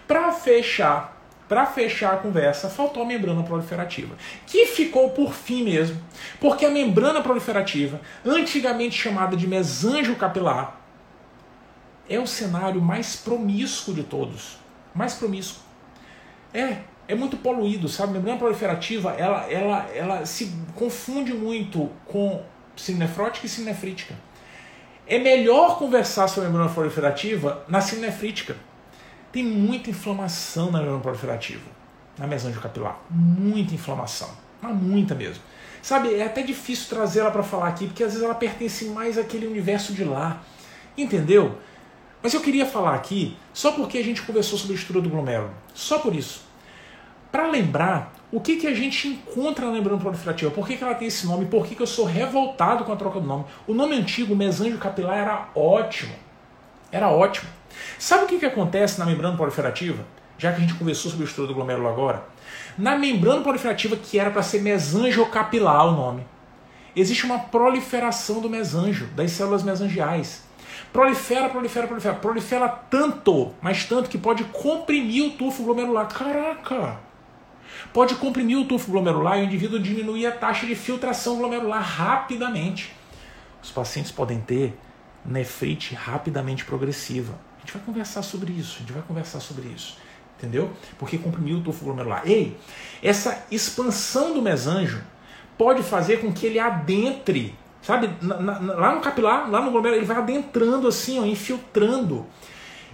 [0.08, 6.02] Para fechar, para fechar a conversa, faltou a membrana proliferativa, que ficou por fim mesmo,
[6.40, 10.80] porque a membrana proliferativa, antigamente chamada de mesanjo capilar,
[12.08, 14.58] é o cenário mais promíscuo de todos.
[14.94, 15.62] Mais promíscuo.
[16.54, 18.12] É, é muito poluído, sabe?
[18.12, 22.42] A membrana proliferativa, ela, ela, ela se confunde muito com
[22.76, 24.16] sinefrótica e sinefrítica.
[25.08, 28.56] É melhor conversar sobre membrana proliferativa na sinefrítica.
[29.32, 31.70] Tem muita inflamação na membrana proliferativa,
[32.18, 33.00] na mesângia capilar.
[33.10, 34.30] Muita inflamação,
[34.62, 35.44] mas muita mesmo.
[35.82, 39.48] Sabe, é até difícil trazê-la para falar aqui, porque às vezes ela pertence mais àquele
[39.48, 40.42] universo de lá.
[40.98, 41.58] Entendeu?
[42.22, 45.52] Mas eu queria falar aqui só porque a gente conversou sobre a estrutura do glomérulo.
[45.74, 46.51] Só por isso
[47.32, 50.96] para lembrar o que, que a gente encontra na membrana proliferativa, por que, que ela
[50.96, 53.46] tem esse nome, por que, que eu sou revoltado com a troca do nome.
[53.68, 56.14] O nome antigo, mesângio capilar, era ótimo.
[56.92, 57.50] Era ótimo.
[57.98, 60.04] Sabe o que, que acontece na membrana proliferativa?
[60.38, 62.24] Já que a gente conversou sobre o estudo do glomérulo agora.
[62.78, 66.26] Na membrana proliferativa, que era para ser mesângio capilar o nome,
[66.96, 70.44] existe uma proliferação do mesângio, das células mesangiais.
[70.92, 72.16] Prolifera, prolifera, prolifera.
[72.16, 76.08] Prolifera tanto, mas tanto que pode comprimir o tufo glomerular.
[76.08, 77.11] Caraca!
[77.94, 82.94] Pode comprimir o tufo glomerular e o indivíduo diminuir a taxa de filtração glomerular rapidamente.
[83.64, 84.78] Os pacientes podem ter
[85.26, 87.34] nefrite rapidamente progressiva.
[87.58, 89.98] A gente vai conversar sobre isso, a gente vai conversar sobre isso.
[90.38, 90.72] Entendeu?
[90.98, 92.24] Porque comprimiu o tufo glomerular.
[92.26, 92.58] Ei,
[93.04, 95.04] essa expansão do mesanjo
[95.56, 98.10] pode fazer com que ele adentre, sabe?
[98.20, 102.26] Na, na, lá no capilar, lá no glomérulo, ele vai adentrando assim, ó, infiltrando.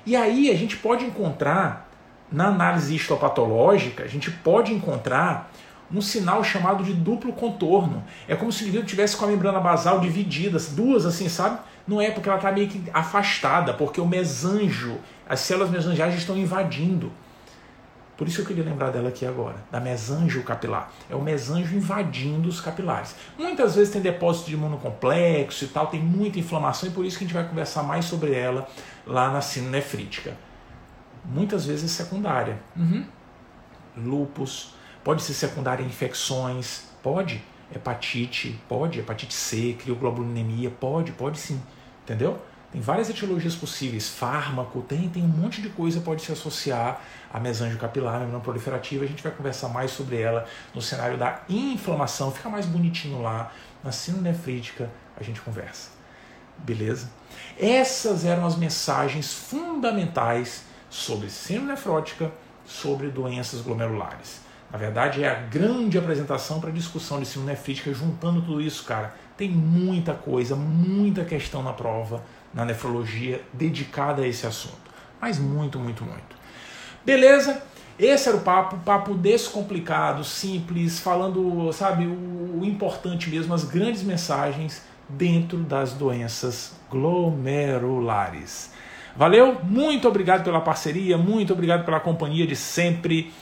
[0.06, 1.87] E aí a gente pode encontrar,
[2.32, 5.52] na análise histopatológica, a gente pode encontrar
[5.94, 8.04] um sinal chamado de duplo contorno.
[8.28, 11.60] É como se o indivíduo tivesse com a membrana basal dividida, duas assim, sabe?
[11.88, 14.98] Não é porque ela está meio que afastada, porque o mesanjo,
[15.28, 17.12] as células mesangiais estão invadindo.
[18.18, 20.92] Por isso eu queria lembrar dela aqui agora, da mesanjo capilar.
[21.08, 23.16] É o mesanjo invadindo os capilares.
[23.38, 27.24] Muitas vezes tem depósito de imunocomplexo e tal, tem muita inflamação e por isso que
[27.24, 28.68] a gente vai conversar mais sobre ela
[29.06, 30.34] lá na nefrítica.
[31.28, 32.58] Muitas vezes secundária.
[32.76, 33.06] Uhum.
[33.98, 34.74] Lupus,
[35.04, 37.44] pode ser secundária a infecções, pode.
[37.74, 39.00] Hepatite, pode.
[39.00, 41.62] Hepatite C, crioglobulinemia, pode, pode sim.
[42.04, 42.40] Entendeu?
[42.72, 47.02] Tem várias etiologias possíveis, fármaco, tem, tem um monte de coisa pode se associar
[47.34, 49.06] a mesanjo capilar, membrana proliferativa.
[49.06, 53.54] A gente vai conversar mais sobre ela no cenário da inflamação, fica mais bonitinho lá.
[53.84, 55.92] Na síndrome nefrítica a gente conversa.
[56.58, 57.10] Beleza?
[57.58, 62.32] Essas eram as mensagens fundamentais sobre síndrome nefrótica,
[62.66, 64.42] sobre doenças glomerulares.
[64.72, 69.16] Na verdade, é a grande apresentação para discussão de síndrome nefrítica, juntando tudo isso, cara.
[69.38, 72.24] Tem muita coisa, muita questão na prova,
[72.54, 74.88] na nefrologia, dedicada a esse assunto.
[75.22, 76.36] Mas muito, muito, muito.
[77.06, 77.62] Beleza?
[77.98, 84.04] Esse era o papo, papo descomplicado, simples, falando, sabe, o, o importante mesmo, as grandes
[84.04, 88.72] mensagens dentro das doenças glomerulares.
[89.18, 89.58] Valeu?
[89.64, 93.34] Muito obrigado pela parceria, muito obrigado pela companhia de sempre.